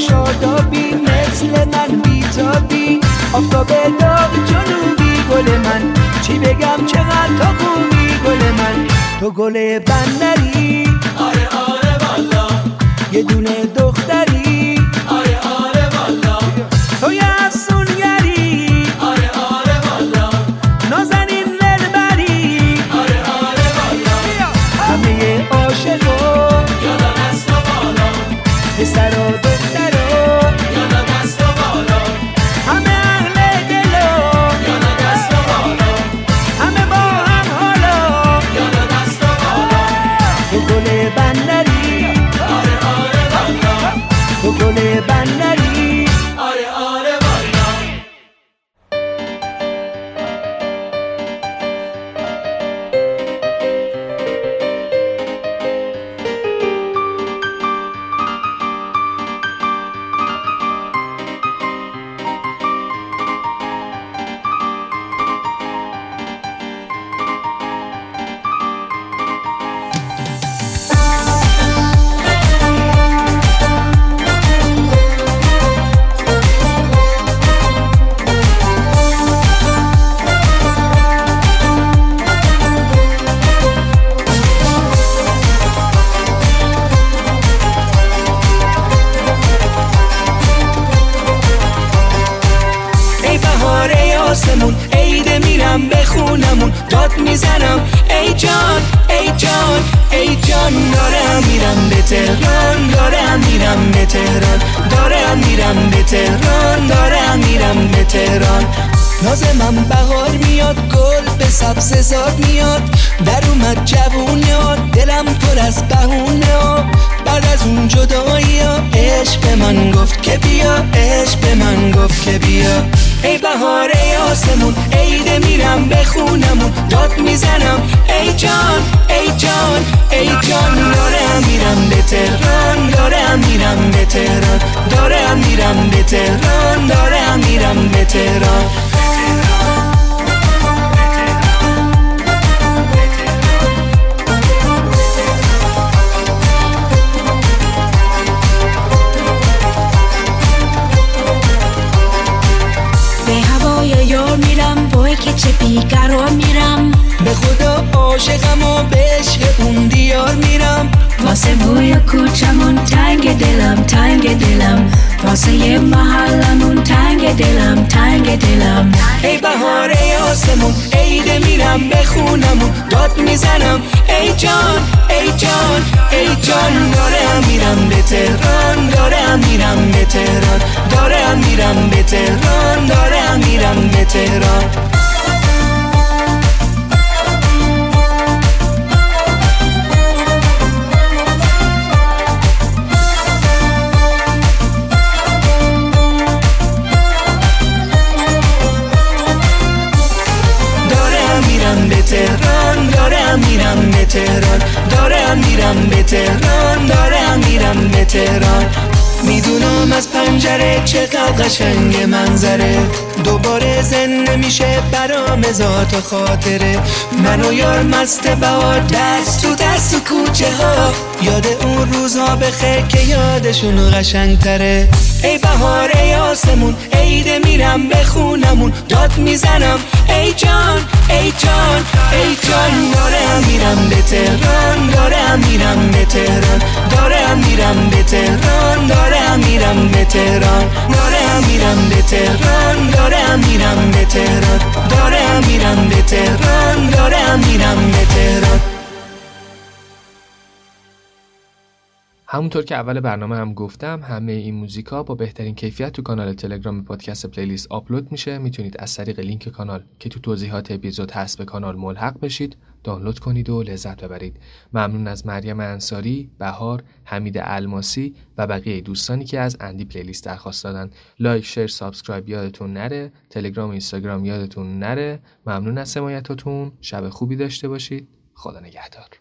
شادابی 0.00 0.94
مثل 0.94 1.46
من 1.64 2.00
بیتابی. 2.02 3.00
آفتاب 3.32 3.66
داغ 4.00 4.30
جنوبی 4.46 5.12
گل 5.30 5.58
من. 5.58 5.82
چی 6.22 6.38
بگم 6.38 6.86
چقدر 6.86 7.36
تا 7.38 7.44
خوبی 7.44 8.06
گل 8.26 8.50
من. 8.50 8.86
تو 9.20 9.30
گل 9.30 9.78
بندری. 9.78 10.84
آره 11.18 11.48
آره 11.68 11.94
والا. 12.04 12.48
یه 13.12 13.22
دونه 13.22 13.64
دختری. 13.76 14.78
آره 15.08 15.38
آره 15.58 15.88
والا. 15.96 16.38
تو 17.00 17.12
یه 17.12 17.22
افسونگری 17.46 18.86
آره 19.00 19.30
آره 19.50 19.76
والا. 19.86 20.30
نازنین 20.90 21.46
دلبری 21.60 22.82
آره 22.92 23.20
آره 23.40 23.68
والا. 23.78 24.48
همه 24.80 25.48
عاشقا 25.50 26.64
یادم 26.84 27.14
از 27.30 27.46
تو 27.46 27.52
بالا. 27.54 28.10
پسرا 28.78 29.30
دلم 163.60 163.82
تنگ 163.84 164.38
دلم. 164.38 164.90
واسه 165.24 165.78
محلمون 165.78 166.84
تنگ 166.84 167.36
دلم 167.36 167.84
تنگ 167.84 168.38
دلم. 168.38 168.92
ای 169.22 169.38
بهاره 169.38 170.18
آسمون 170.30 170.74
عید 170.92 171.46
میرم 171.46 171.88
به 171.88 172.04
خونمون. 172.04 172.70
داد 172.90 173.18
می‌زنم 173.18 173.82
ای 174.08 174.32
جان 174.32 174.80
ای 175.10 175.26
جان 175.36 175.82
ای 176.12 176.26
جان. 176.42 176.90
دارم 176.90 177.44
میرم 177.48 177.88
به 177.88 178.02
تهران 178.02 178.88
دارم 178.88 179.38
میرم 179.38 179.90
به 179.92 180.04
تهران. 180.04 180.60
دارم 180.90 181.38
میرم 181.38 181.90
به 181.90 182.02
تهران 182.02 182.86
دارم 182.86 183.38
میرم 183.46 183.88
به 183.88 184.04
تهران. 184.04 184.89
میرم 203.50 203.90
به 203.90 204.04
تهران 204.04 204.60
دارم 204.90 205.38
میرم 205.38 205.86
به 205.90 206.02
تهران 206.02 206.86
دارم 206.86 207.38
میرم 207.38 207.88
به 207.88 208.04
تهران 208.04 208.66
می‌دونم 209.22 209.92
از 209.92 210.08
پنجره 210.12 210.82
چقدر 210.84 211.44
قشنگ 211.44 212.02
منظره. 212.02 212.78
دوباره 213.24 213.82
زنده 213.82 214.36
میشه 214.36 214.82
برام 214.92 215.52
ذات 215.52 215.94
و 215.94 216.00
خاطره. 216.00 216.78
من 217.24 217.40
و 217.40 217.52
یار 217.52 217.82
مست 217.82 218.28
بهار 218.28 218.80
دست 218.80 219.42
تو 219.42 219.54
دست 219.54 219.92
تو 219.92 220.00
کوچه 220.00 220.52
ها. 220.56 220.92
یاد 221.22 221.46
اون 221.46 221.92
روزها 221.92 222.36
بخیر 222.36 222.80
که 222.80 223.00
یادشون 223.00 223.90
قشنگ 223.90 224.38
تره 224.38 224.88
ای 225.24 225.38
بهاره 225.38 226.16
آسمون 226.16 226.76
عید 227.00 227.46
میرم 227.46 227.88
به 227.88 228.04
خونمون 228.04 228.72
داد 228.88 229.18
می‌زنم. 229.18 229.78
ای 230.08 230.32
جان 230.32 230.78
ای 231.10 231.32
جان 231.38 231.80
ای 232.12 232.36
جان 232.46 232.90
دارم 232.94 233.42
میرم 233.48 233.88
به 233.90 234.02
تهران 234.02 234.90
دارم 234.94 235.38
میرم 235.38 235.90
به 235.90 236.04
تهران. 236.04 236.60
دارم 236.90 237.38
میرم 237.38 237.90
به 237.90 238.02
تهران 238.02 238.86
دارم 238.86 239.38
میرم 239.38 239.88
به 239.88 240.04
تهران. 240.04 240.64
دارم 240.92 241.44
میرم 241.48 241.88
به 241.88 242.02
تهران 242.02 242.90
دارم 242.90 243.38
میرم 243.38 243.90
به 243.90 244.04
تهران. 244.04 244.60
دارم 244.90 245.44
میرم 245.46 245.88
به 245.88 246.02
تهران 246.02 246.90
دارم 246.90 247.38
میرم 247.38 247.90
به 247.92 248.04
تهران. 248.14 248.79
همونطور 252.32 252.64
که 252.64 252.74
اول 252.74 253.00
برنامه 253.00 253.36
هم 253.36 253.54
گفتم 253.54 254.02
همه 254.02 254.32
این 254.32 254.54
موزیکا 254.54 255.02
با 255.02 255.14
بهترین 255.14 255.54
کیفیت 255.54 255.92
تو 255.92 256.02
کانال 256.02 256.32
تلگرام 256.32 256.84
پادکست 256.84 257.26
پلیلیست 257.26 257.66
آپلود 257.70 258.12
میشه. 258.12 258.38
می‌تونید 258.38 258.76
از 258.78 258.94
طریق 258.94 259.20
لینک 259.20 259.48
کانال 259.48 259.84
که 259.98 260.08
تو 260.08 260.20
توضیحات 260.20 260.70
اپیزود 260.70 261.10
هست 261.10 261.38
به 261.38 261.44
کانال 261.44 261.76
ملحق 261.76 262.20
بشید 262.20 262.56
دانلود 262.84 263.18
کنید 263.18 263.50
و 263.50 263.62
لذت 263.62 264.04
ببرید. 264.04 264.36
ممنون 264.72 265.08
از 265.08 265.26
مریم 265.26 265.60
انصاری 265.60 266.30
بهار 266.38 266.82
حمید 267.04 267.38
الماسی 267.38 268.14
و 268.38 268.46
بقیه 268.46 268.80
دوستانی 268.80 269.24
که 269.24 269.40
از 269.40 269.56
اندی 269.60 269.84
playlist 269.84 270.24
درخواست 270.24 270.64
دادن. 270.64 270.90
like 271.18 271.44
share 271.44 271.66
subscribe 271.66 272.28
یادتون 272.28 272.72
نره. 272.72 273.12
تلگرام 273.30 273.70
اینستاگرام 273.70 274.24
یادتون 274.24 274.78
نره. 274.78 275.20
ممنون 275.46 275.78
از 275.78 275.96
حمایتاتون. 275.96 276.72
شب 276.80 277.08
خوبی 277.08 277.36
داشته 277.36 277.68
باشید. 277.68 278.08
خدا 278.34 278.60
نگهدار. 278.60 279.19